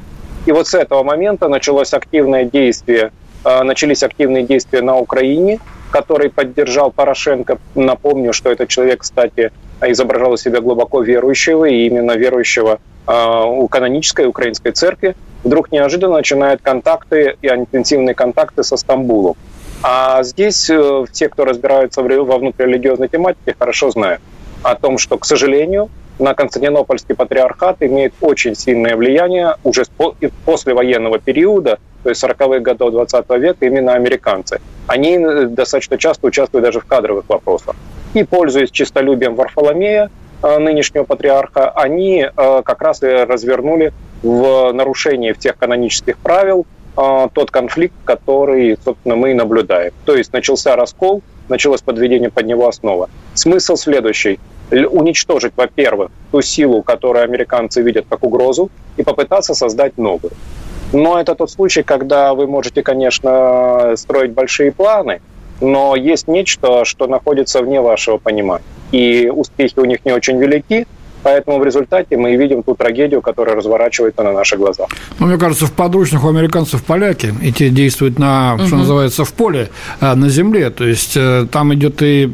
И 0.47 0.53
вот 0.53 0.69
с 0.69 0.75
этого 0.75 1.03
момента 1.03 1.49
началось 1.49 1.93
активное 1.93 2.45
действие 2.45 3.11
Э, 3.45 3.63
начались 3.63 4.03
активные 4.03 4.45
действия 4.45 4.83
на 4.83 4.97
Украине, 4.97 5.61
который 5.91 6.31
поддержал 6.31 6.91
Порошенко. 6.91 7.59
Напомню, 7.75 8.33
что 8.33 8.51
этот 8.51 8.69
человек, 8.69 9.01
кстати, 9.01 9.51
изображал 9.83 10.37
себя 10.37 10.61
глубоко 10.61 11.03
верующего, 11.03 11.65
и 11.65 11.87
именно 11.87 12.13
верующего 12.13 12.81
э, 13.07 13.45
у 13.47 13.67
канонической 13.69 14.27
украинской 14.27 14.73
церкви. 14.73 15.17
Вдруг 15.42 15.72
неожиданно 15.72 16.16
начинают 16.16 16.61
контакты 16.61 17.37
и 17.40 17.48
интенсивные 17.48 18.14
контакты 18.14 18.62
со 18.62 18.76
Стамбулом. 18.76 19.37
А 19.83 20.22
здесь 20.22 20.68
э, 20.68 21.05
те, 21.11 21.29
кто 21.31 21.44
разбираются 21.44 22.03
во 22.03 22.38
внутрирелигиозной 22.38 23.09
тематике, 23.09 23.55
хорошо 23.59 23.90
знают 23.90 24.20
о 24.62 24.74
том, 24.74 24.98
что, 24.98 25.16
к 25.16 25.24
сожалению, 25.24 25.88
на 26.18 26.35
Константинопольский 26.35 27.14
патриархат 27.14 27.76
имеет 27.81 28.12
очень 28.20 28.55
сильное 28.55 28.94
влияние 28.94 29.55
уже 29.64 29.85
после 30.44 30.74
военного 30.74 31.18
периода, 31.18 31.79
то 32.03 32.11
есть 32.11 32.22
40-х 32.22 32.59
годов 32.59 32.92
20 32.92 33.31
века, 33.38 33.64
именно 33.64 33.94
американцы. 33.94 34.61
Они 34.87 35.16
э, 35.16 35.46
достаточно 35.46 35.96
часто 35.96 36.26
участвуют 36.26 36.66
даже 36.66 36.81
в 36.81 36.85
кадровых 36.85 37.24
вопросах. 37.29 37.74
И, 38.12 38.22
пользуясь 38.22 38.70
честолюбием 38.70 39.35
Варфоломея, 39.35 40.11
э, 40.42 40.59
нынешнего 40.59 41.05
патриарха, 41.05 41.70
они 41.70 42.26
как 42.37 42.83
раз 42.83 43.03
и 43.03 43.07
развернули 43.07 43.94
в 44.23 44.73
нарушении 44.73 45.33
тех 45.33 45.57
канонических 45.57 46.19
правил 46.19 46.67
тот 46.95 47.51
конфликт, 47.51 47.95
который, 48.05 48.77
собственно, 48.85 49.17
мы 49.17 49.31
и 49.31 49.35
наблюдаем. 49.35 49.93
То 50.05 50.17
есть 50.17 50.33
начался 50.33 50.77
раскол, 50.77 51.23
началось 51.49 51.81
подведение 51.81 52.31
под 52.31 52.47
него 52.47 52.69
основа. 52.69 53.09
Смысл 53.35 53.77
следующий. 53.77 54.39
Уничтожить, 54.71 55.53
во-первых, 55.57 56.11
ту 56.31 56.43
силу, 56.43 56.83
которую 56.83 57.25
американцы 57.25 57.83
видят 57.83 58.07
как 58.09 58.23
угрозу, 58.23 58.71
и 58.97 59.03
попытаться 59.03 59.55
создать 59.55 59.99
новую. 59.99 60.33
Но 60.93 61.19
это 61.19 61.35
тот 61.35 61.51
случай, 61.51 61.83
когда 61.83 62.35
вы 62.35 62.47
можете, 62.47 62.83
конечно, 62.83 63.95
строить 63.97 64.33
большие 64.33 64.71
планы, 64.71 65.23
но 65.61 65.97
есть 65.97 66.29
нечто, 66.29 66.85
что 66.85 67.07
находится 67.07 67.63
вне 67.63 67.81
вашего 67.81 68.19
понимания. 68.19 68.65
И 68.93 69.31
успехи 69.35 69.79
у 69.79 69.85
них 69.85 70.05
не 70.05 70.13
очень 70.13 70.39
велики, 70.39 70.87
Поэтому 71.23 71.59
в 71.59 71.65
результате 71.65 72.17
мы 72.17 72.37
видим 72.37 72.63
ту 72.63 72.75
трагедию, 72.75 73.21
которая 73.21 73.57
разворачивается 73.57 74.23
на 74.23 74.33
наших 74.33 74.59
глазах. 74.59 74.89
Ну, 75.19 75.27
мне 75.27 75.39
кажется, 75.39 75.67
в 75.67 75.73
подручных 75.73 76.25
у 76.25 76.29
американцев 76.29 76.83
поляки, 76.83 77.35
и 77.43 77.53
те 77.53 77.69
действуют 77.69 78.19
на, 78.19 78.55
угу. 78.55 78.67
что 78.67 78.77
называется, 78.77 79.25
в 79.25 79.33
поле, 79.33 79.69
а, 80.01 80.15
на 80.15 80.29
земле. 80.31 80.71
То 80.71 80.87
есть 80.87 81.17
э, 81.17 81.47
там 81.51 81.75
идет 81.75 82.03
и 82.03 82.27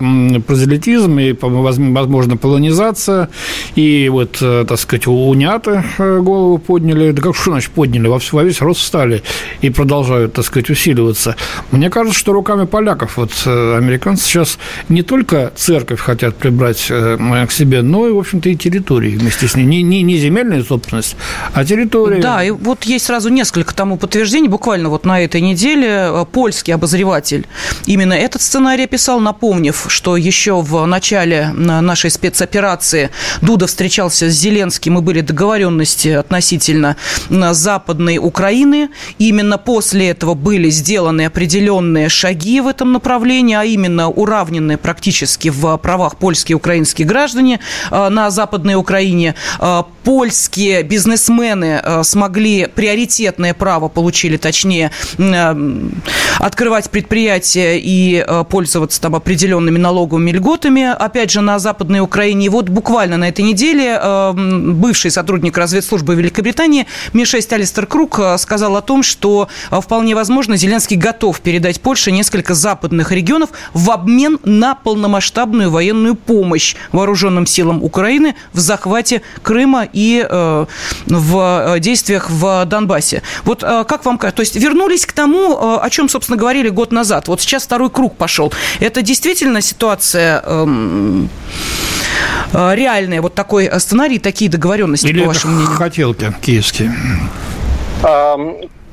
прозелитизм, 0.46 1.18
и, 1.18 1.35
возможно, 1.40 2.37
полонизация, 2.37 3.29
и 3.75 4.09
вот, 4.09 4.38
э, 4.40 4.64
так 4.68 4.79
сказать, 4.79 5.07
уняты 5.07 5.83
э, 5.99 6.20
голову 6.20 6.59
подняли. 6.59 7.11
Да 7.11 7.22
как 7.22 7.35
что 7.35 7.51
значит 7.51 7.70
подняли? 7.72 8.07
Во, 8.07 8.20
во 8.33 8.42
весь 8.44 8.61
рост 8.61 8.83
стали 8.83 9.22
и 9.62 9.70
продолжают, 9.70 10.35
так 10.35 10.44
сказать, 10.44 10.70
усиливаться. 10.70 11.35
Мне 11.72 11.90
кажется, 11.90 12.18
что 12.18 12.33
руками 12.33 12.66
поляков 12.66 13.16
вот 13.16 13.33
американцы 13.46 14.25
сейчас 14.25 14.59
не 14.88 15.03
только 15.03 15.53
церковь 15.57 16.01
хотят 16.01 16.37
прибрать 16.37 16.87
к 16.87 17.51
себе, 17.51 17.83
но 17.83 18.07
и, 18.07 18.12
в 18.12 18.18
общем-то, 18.18 18.49
и 18.49 18.55
территорию 18.55 18.75
территории 18.76 19.16
вместе 19.16 19.48
с 19.48 19.56
ней. 19.56 19.64
Не, 19.64 19.82
не, 19.82 20.02
не 20.02 20.18
земельная 20.18 20.62
собственность, 20.62 21.16
а 21.54 21.64
территория. 21.64 22.20
Да, 22.20 22.44
и 22.44 22.50
вот 22.50 22.84
есть 22.84 23.06
сразу 23.06 23.28
несколько 23.30 23.74
тому 23.74 23.96
подтверждений. 23.96 24.48
Буквально 24.48 24.90
вот 24.90 25.06
на 25.06 25.20
этой 25.20 25.40
неделе 25.40 25.88
э, 25.88 26.24
польский 26.30 26.74
обозреватель 26.74 27.46
именно 27.86 28.12
этот 28.12 28.42
сценарий 28.42 28.86
писал, 28.86 29.20
напомнив, 29.20 29.86
что 29.88 30.16
еще 30.16 30.60
в 30.60 30.84
начале 30.86 31.52
нашей 31.54 32.10
спецоперации 32.10 33.10
Дуда 33.40 33.66
встречался 33.66 34.28
с 34.28 34.32
Зеленским, 34.32 34.98
и 34.98 35.00
были 35.00 35.20
договоренности 35.20 36.08
относительно 36.08 36.96
Западной 37.30 38.18
Украины. 38.18 38.90
Именно 39.18 39.58
после 39.58 40.10
этого 40.10 40.34
были 40.34 40.68
сделаны 40.70 41.26
определенные 41.26 42.08
шаги 42.08 42.60
в 42.60 42.68
этом 42.68 42.92
направлении, 42.92 43.56
а 43.56 43.64
именно 43.64 44.08
уравненные 44.08 44.76
практически 44.76 45.48
в 45.48 45.76
правах 45.78 46.16
польские 46.16 46.54
и 46.54 46.56
украинские 46.56 47.06
граждане 47.06 47.60
э, 47.90 48.08
на 48.08 48.30
Западной 48.30 48.65
Западной 48.66 48.74
Украине 48.74 49.35
э, 49.61 49.83
польские 50.06 50.84
бизнесмены 50.84 51.80
э, 51.82 52.04
смогли 52.04 52.68
приоритетное 52.72 53.54
право, 53.54 53.88
получили, 53.88 54.36
точнее, 54.36 54.92
э, 55.18 55.54
открывать 56.38 56.90
предприятия 56.90 57.76
и 57.76 58.24
пользоваться 58.48 59.00
там 59.00 59.16
определенными 59.16 59.78
налоговыми 59.78 60.30
льготами, 60.30 60.84
опять 60.84 61.32
же, 61.32 61.40
на 61.40 61.58
Западной 61.58 61.98
Украине. 61.98 62.46
И 62.46 62.48
вот 62.48 62.68
буквально 62.68 63.16
на 63.16 63.28
этой 63.28 63.40
неделе 63.40 64.00
бывший 64.32 65.10
сотрудник 65.10 65.58
разведслужбы 65.58 66.14
Великобритании 66.14 66.86
Ми-6 67.12 67.52
Алистер 67.54 67.86
Круг 67.86 68.20
сказал 68.38 68.76
о 68.76 68.82
том, 68.82 69.02
что 69.02 69.48
вполне 69.70 70.14
возможно 70.14 70.56
Зеленский 70.56 70.96
готов 70.96 71.40
передать 71.40 71.80
Польше 71.80 72.12
несколько 72.12 72.54
западных 72.54 73.10
регионов 73.10 73.50
в 73.72 73.90
обмен 73.90 74.38
на 74.44 74.74
полномасштабную 74.74 75.70
военную 75.70 76.14
помощь 76.14 76.76
вооруженным 76.92 77.46
силам 77.46 77.82
Украины 77.82 78.36
в 78.52 78.60
захвате 78.60 79.22
Крыма 79.42 79.88
и 79.96 80.24
э, 80.28 80.66
в 81.06 81.74
э, 81.74 81.80
действиях 81.80 82.28
в 82.30 82.64
Донбассе. 82.66 83.22
Вот 83.44 83.62
э, 83.62 83.85
как 83.88 84.04
вам 84.04 84.18
кажется? 84.18 84.37
То 84.37 84.42
есть 84.42 84.56
вернулись 84.56 85.06
к 85.06 85.12
тому, 85.12 85.80
о 85.80 85.90
чем, 85.90 86.09
собственно, 86.11 86.37
говорили 86.37 86.68
год 86.68 86.92
назад. 86.92 87.28
Вот 87.28 87.40
сейчас 87.40 87.64
второй 87.64 87.88
круг 87.88 88.14
пошел. 88.14 88.52
Это 88.78 89.00
действительно 89.00 89.62
ситуация 89.62 90.42
эм, 90.44 91.30
реальная, 92.52 93.22
вот 93.22 93.35
такой 93.35 93.70
сценарий, 93.80 94.18
такие 94.18 94.50
договоренности, 94.50 95.06
Или 95.06 95.20
по 95.20 95.28
вашему 95.28 95.54
мнению? 95.54 95.76
хотелки 95.76 96.35
киевские? 96.42 96.92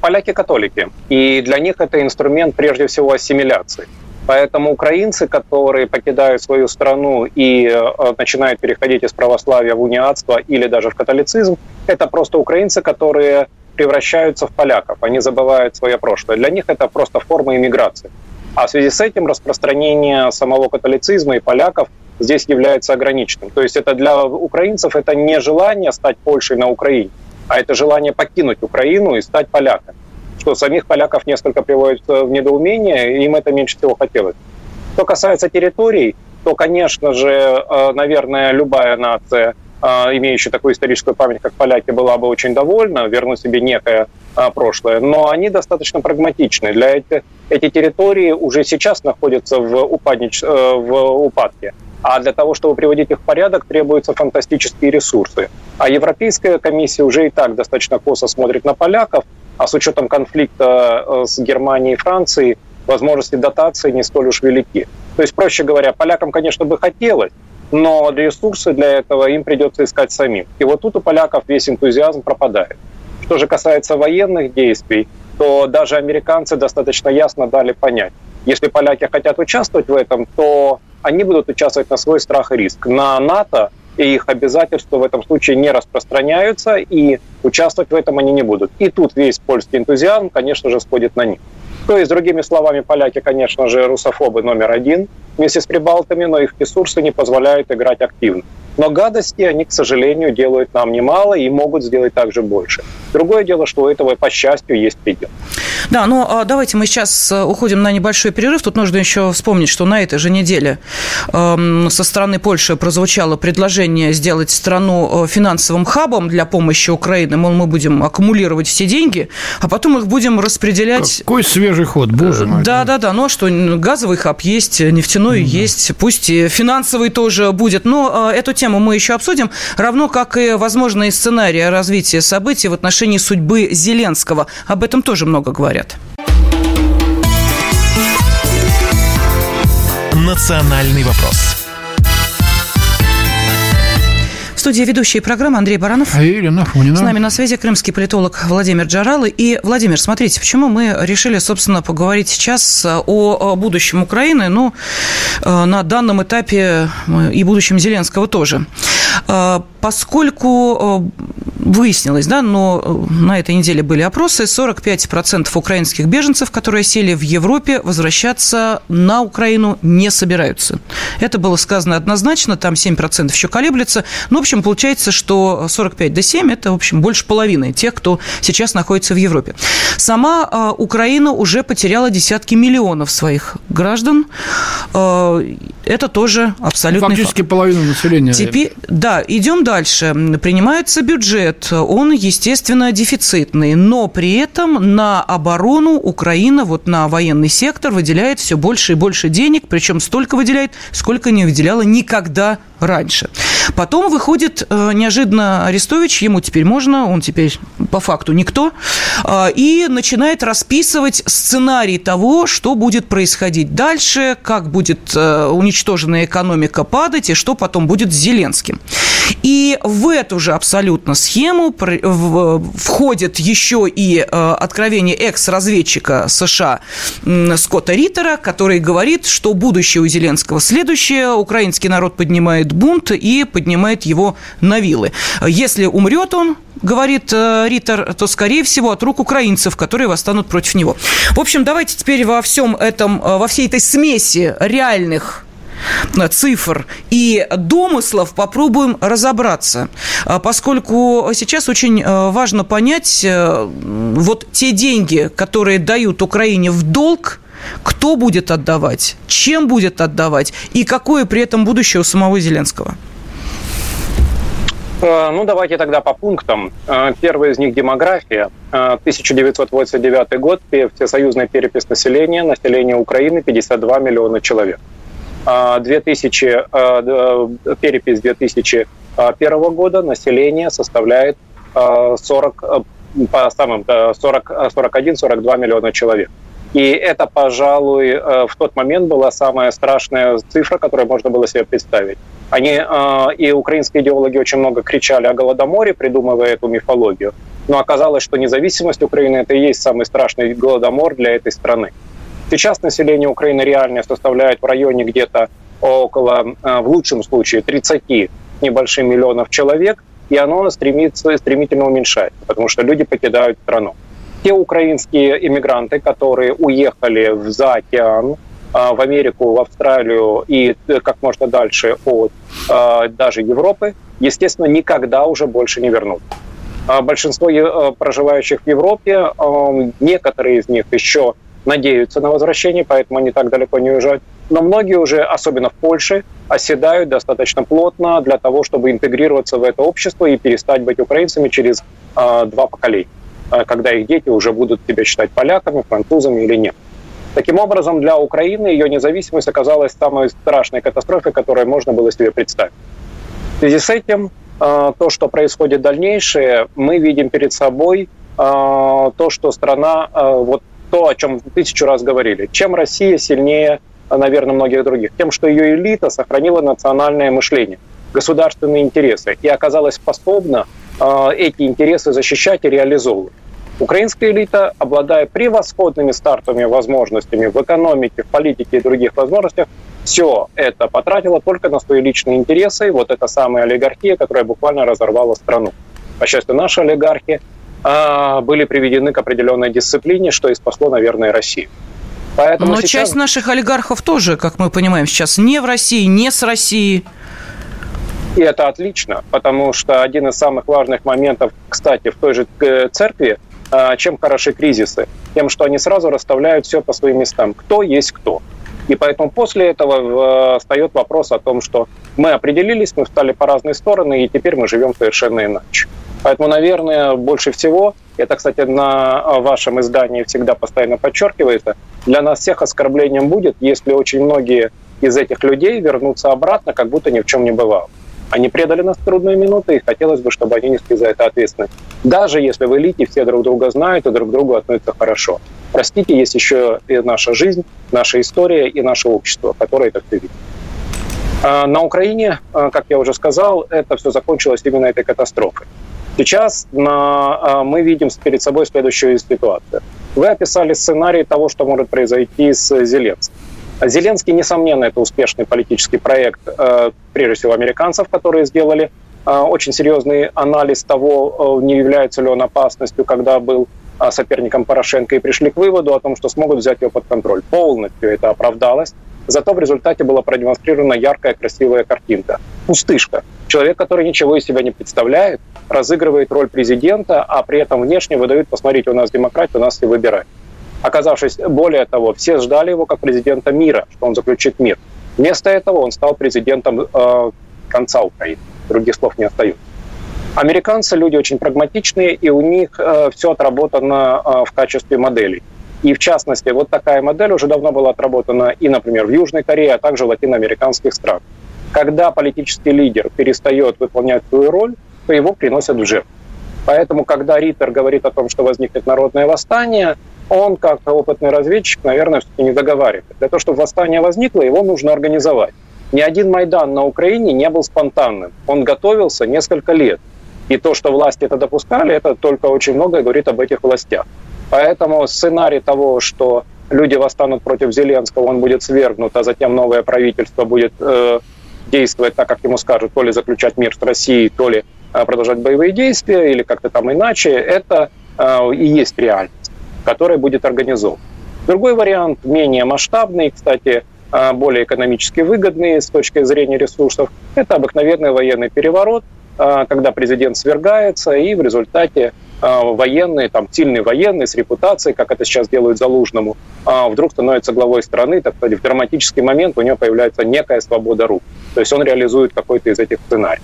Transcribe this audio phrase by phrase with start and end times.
[0.02, 3.88] Поляки католики, и для них это инструмент прежде всего ассимиляции.
[4.26, 10.68] Поэтому украинцы, которые покидают свою страну и э, начинают переходить из православия в униатство или
[10.68, 11.58] даже в католицизм,
[11.88, 16.38] это просто украинцы, которые превращаются в поляков, они забывают свое прошлое.
[16.38, 18.12] Для них это просто форма иммиграции.
[18.56, 23.50] А в связи с этим распространение самого католицизма и поляков здесь является ограниченным.
[23.50, 27.10] То есть это для украинцев это не желание стать Польшей на Украине,
[27.50, 29.98] а это желание покинуть Украину и стать поляками
[30.44, 34.36] что самих поляков несколько приводит в недоумение, им это меньше всего хотелось.
[34.94, 41.42] Что касается территорий, то, конечно же, э, наверное, любая нация, э, имеющая такую историческую память,
[41.42, 46.74] как поляки, была бы очень довольна вернуть себе некое э, прошлое, но они достаточно прагматичны.
[46.74, 51.74] Для этих, эти территории уже сейчас находятся в, упаднич, в упадке.
[52.02, 55.50] А для того, чтобы приводить их в порядок, требуются фантастические ресурсы.
[55.78, 59.24] А Европейская комиссия уже и так достаточно косо смотрит на поляков,
[59.58, 64.88] а с учетом конфликта э, с Германией и Францией возможности дотации не столь уж велики.
[65.16, 67.32] То есть, проще говоря, полякам, конечно, бы хотелось,
[67.72, 70.46] но ресурсы для этого им придется искать самим.
[70.60, 72.78] И вот тут у поляков весь энтузиазм пропадает.
[73.24, 78.14] Что же касается военных действий, то даже американцы достаточно ясно дали понять,
[78.46, 82.86] если поляки хотят участвовать в этом, то они будут участвовать на свой страх и риск.
[82.86, 88.32] На НАТО и их обязательства в этом случае не распространяются, и участвовать в этом они
[88.32, 88.72] не будут.
[88.80, 91.40] И тут весь польский энтузиазм, конечно же, сходит на них.
[91.88, 96.56] То есть, другими словами, поляки, конечно же, русофобы номер один вместе с прибалтами, но их
[96.60, 98.44] ресурсы не позволяют играть активно.
[98.78, 102.84] Но гадости они, к сожалению, делают нам немало и могут сделать также больше.
[103.14, 105.30] Другое дело, что у этого, по счастью, есть предел.
[105.92, 108.62] Да, ну а давайте мы сейчас э, уходим на небольшой перерыв.
[108.64, 110.80] Тут нужно еще вспомнить, что на этой же неделе
[111.32, 117.38] э, со стороны Польши прозвучало предложение сделать страну э, финансовым хабом для помощи Украины.
[117.38, 119.30] Мол, мы будем аккумулировать все деньги,
[119.62, 121.20] а потом их будем распределять...
[121.20, 122.64] Какой свежий ход, боже мой.
[122.64, 123.14] Да, да, да.
[123.14, 125.44] Ну а что, газовый хаб есть, нефтяной mm-hmm.
[125.44, 127.86] есть, пусть и финансовый тоже будет.
[127.86, 132.74] Но э, эту тему мы еще обсудим, равно как и возможные сценарии развития событий в
[132.74, 134.48] отношении судьбы Зеленского.
[134.68, 135.96] Об этом тоже много говорят.
[140.14, 141.53] «Национальный вопрос»
[144.64, 146.16] студии ведущие программы Андрей Баранов.
[146.16, 146.96] А Ирина Фунина.
[146.96, 149.28] С нами на связи крымский политолог Владимир Джаралы.
[149.28, 154.74] И, Владимир, смотрите, почему мы решили, собственно, поговорить сейчас о будущем Украины, ну,
[155.42, 158.66] э, на данном этапе э, и будущем Зеленского тоже.
[159.28, 161.12] Э, поскольку
[161.64, 167.82] выяснилось, да, но на этой неделе были опросы, 45% украинских беженцев, которые сели в Европе,
[167.82, 170.80] возвращаться на Украину не собираются.
[171.20, 174.04] Это было сказано однозначно, там 7% еще колеблется.
[174.30, 178.20] Ну, в общем, получается, что 45 до 7– это, в общем, больше половины тех, кто
[178.42, 179.56] сейчас находится в Европе.
[179.98, 184.26] Сама э, Украина уже потеряла десятки миллионов своих граждан.
[184.94, 187.50] Э, это тоже абсолютно Фактически факт.
[187.50, 188.34] половина населения.
[188.34, 190.14] Теперь, да, идем дальше.
[190.42, 191.72] Принимается бюджет.
[191.72, 198.58] Он, естественно, дефицитный, но при этом на оборону Украина, вот на военный сектор выделяет все
[198.58, 203.30] больше и больше денег, причем столько выделяет, сколько не выделяла никогда раньше.
[203.76, 207.58] Потом выходит э, неожиданно Арестович, ему теперь можно, он теперь
[207.92, 208.72] по факту никто,
[209.24, 216.84] э, и начинает расписывать сценарий того, что будет происходить дальше, как будет э, уничтожена экономика
[216.84, 218.80] падать и что потом будет с Зеленским.
[219.42, 221.74] И в эту же абсолютно схему
[222.78, 226.82] входит еще и откровение экс-разведчика США
[227.56, 231.34] Скотта Риттера, который говорит, что будущее у Зеленского следующее.
[231.34, 235.12] Украинский народ поднимает бунт и поднимает его на вилы.
[235.46, 240.76] Если умрет он, говорит э, Риттер, то, скорее всего, от рук украинцев, которые восстанут против
[240.76, 240.96] него.
[241.32, 245.46] В общем, давайте теперь во всем этом, э, во всей этой смеси реальных
[246.18, 249.90] э, цифр и домыслов попробуем разобраться,
[250.44, 257.40] поскольку сейчас очень важно понять вот те деньги, которые дают Украине в долг,
[257.82, 262.96] кто будет отдавать, чем будет отдавать и какое при этом будущее у самого Зеленского.
[265.04, 266.72] Э, ну, давайте тогда по пунктам.
[266.88, 268.50] Э, первый из них– демография.
[268.72, 270.62] 1989 э, год,
[270.96, 274.80] всесоюзная перепись населения, население Украины 52 миллиона человек.
[275.46, 276.68] 2000,
[277.82, 281.36] перепись 2001 года население составляет
[281.74, 282.64] 40,
[283.30, 286.30] по самым 40, 41-42 миллиона человек.
[286.74, 291.66] И это, пожалуй, э, в тот момент была самая страшная цифра, которую можно было себе
[291.66, 292.18] представить.
[292.50, 297.34] Они э, и украинские идеологи очень много кричали о Голодоморе, придумывая эту мифологию.
[297.68, 301.92] Но оказалось, что независимость Украины– это и есть самый страшный Голодомор для этой страны.
[302.50, 305.50] Сейчас население Украины реально составляет в районе где-то
[305.80, 312.68] около, э, в лучшем случае, 30 небольшим миллионов человек, и оно стремится, стремительно уменьшается, потому
[312.68, 313.94] что люди покидают страну
[314.44, 318.36] те украинские иммигранты, которые уехали за океан,
[318.74, 322.32] а, в Америку, в Австралию и э, как можно дальше от
[322.70, 326.26] а, даже Европы, естественно, никогда уже больше не вернутся.
[326.88, 327.48] А большинство
[327.98, 329.30] проживающих в Европе,
[330.02, 331.34] некоторые из них еще
[331.66, 334.22] надеются на возвращение, поэтому они так далеко не уезжают.
[334.50, 339.82] Но многие уже, особенно в Польше, оседают достаточно плотно для того, чтобы интегрироваться в это
[339.82, 341.82] общество и перестать быть украинцами через
[342.16, 343.08] два поколения.
[343.54, 346.76] Э, когда их дети уже будут себя считать поляками, французами или нет.
[347.36, 352.74] Таким образом, для Украины ее независимость оказалась самой страшной катастрофой, которую можно было себе представить.
[353.58, 359.30] В связи с этим, э, то, что происходит дальнейшее, мы видим перед собой э, то,
[359.30, 362.50] что страна, вот то, о чем тысячу раз говорили.
[362.52, 363.80] Чем Россия сильнее,
[364.10, 365.12] наверное, многих других?
[365.18, 367.80] Тем, что ее элита сохранила национальное мышление,
[368.14, 370.66] государственные интересы и оказалась способна
[371.36, 373.34] эти интересы защищать и реализовывать.
[373.80, 379.68] Украинская элита, обладая превосходными стартовыми возможностями в экономике, в политике и других возможностях,
[380.04, 382.92] все это потратила только на свои личные интересы.
[382.92, 385.74] Вот это самая олигархия, которая буквально разорвала страну.
[386.20, 387.42] По счастью, наши олигархи
[387.84, 391.70] э, были приведены к определенной дисциплине, что и спасло, наверное, Россию.
[392.36, 392.92] Поэтому Но сейчас...
[392.92, 397.06] часть наших олигархов тоже, как мы понимаем, сейчас не в России, не с Россией.
[398.36, 402.90] И это отлично, потому что один из самых важных моментов, кстати, в той же э,
[402.92, 403.38] церкви
[403.98, 405.08] чем хороши кризисы?
[405.36, 407.54] Тем, что они сразу расставляют все по своим местам.
[407.54, 408.42] Кто есть кто.
[408.88, 413.74] И поэтому после этого встает вопрос о том, что мы определились, мы встали по разные
[413.74, 415.88] стороны, и теперь мы живем совершенно иначе.
[416.22, 422.62] Поэтому, наверное, больше всего, это, кстати, на вашем издании всегда постоянно подчеркивается, для нас всех
[422.62, 424.72] оскорблением будет, если очень многие
[425.02, 427.90] из этих людей вернутся обратно, как будто ни в чем не бывало.
[428.34, 431.72] Они предали нас в трудные минуты, и хотелось бы, чтобы они несли за это ответственность.
[432.04, 435.40] Даже если в элите все друг друга знают и друг к другу относятся хорошо.
[435.72, 440.32] Простите, есть еще и наша жизнь, наша история и наше общество, которое это все видит.
[441.44, 445.68] А, на Украине, а, как я уже сказал, это все закончилось именно этой катастрофой.
[446.18, 446.90] Сейчас на,
[447.40, 449.84] а, мы видим перед собой следующую ситуацию.
[450.16, 453.36] Вы описали сценарий того, что может произойти с Зеленским.
[453.86, 458.92] Зеленский, несомненно, это успешный политический проект, э, прежде всего, американцев, которые сделали
[459.26, 463.68] э, очень серьезный анализ того, э, не является ли он опасностью, когда был
[464.10, 467.42] соперником Порошенко, и пришли к выводу о том, что смогут взять его под контроль.
[467.44, 468.94] Полностью это оправдалось.
[469.28, 472.42] Зато в результате была продемонстрирована яркая, красивая картинка.
[472.66, 473.24] Пустышка.
[473.48, 478.48] Человек, который ничего из себя не представляет, разыгрывает роль президента, а при этом внешне выдают,
[478.50, 480.28] посмотрите, у нас демократия, у нас все выбирают.
[480.84, 484.78] Оказавшись, более того, все ждали его как президента мира, что он заключит мир.
[485.18, 487.32] Вместо этого он стал президентом э,
[487.70, 488.42] конца Украины.
[488.68, 489.60] Других слов не остается.
[490.36, 495.42] Американцы люди очень прагматичные, и у них э, все отработано э, в качестве моделей.
[495.84, 499.76] И в частности, вот такая модель уже давно была отработана и, например, в Южной Корее,
[499.76, 501.24] а также в латиноамериканских странах.
[501.72, 504.76] Когда политический лидер перестает выполнять свою роль,
[505.08, 506.12] то его приносят в жертву.
[506.66, 509.98] Поэтому, когда Риттер говорит о том, что возникнет народное восстание,
[510.30, 513.06] он, как опытный разведчик, наверное, все-таки не договаривает.
[513.20, 515.54] Для того, чтобы восстание возникло, его нужно организовать.
[515.92, 518.32] Ни один Майдан на Украине не был спонтанным.
[518.48, 520.00] Он готовился несколько лет.
[520.50, 524.06] И то, что власти это допускали, это только очень многое говорит об этих властях.
[524.50, 530.46] Поэтому сценарий того, что люди восстанут против Зеленского, он будет свергнут, а затем новое правительство
[530.46, 531.20] будет э,
[531.72, 534.64] действовать так, как ему скажут, то ли заключать мир с Россией, то ли
[534.94, 539.43] э, продолжать боевые действия, или как-то там иначе, это э, и есть реальность,
[539.84, 541.02] которая будет организована.
[541.48, 548.12] Другой вариант, менее масштабный, кстати, э, более экономически выгодный с точки зрения ресурсов, это обыкновенный
[548.12, 549.04] военный переворот,
[549.38, 552.14] э, когда президент свергается, и в результате
[552.46, 557.54] а, военный, там, сильный военный с репутацией, как это сейчас делают Залужному, а, вдруг становится
[557.54, 561.24] главой страны, так сказать, в драматический момент у него появляется некая свобода рук.
[561.54, 563.42] То есть он реализует какой-то из этих сценариев.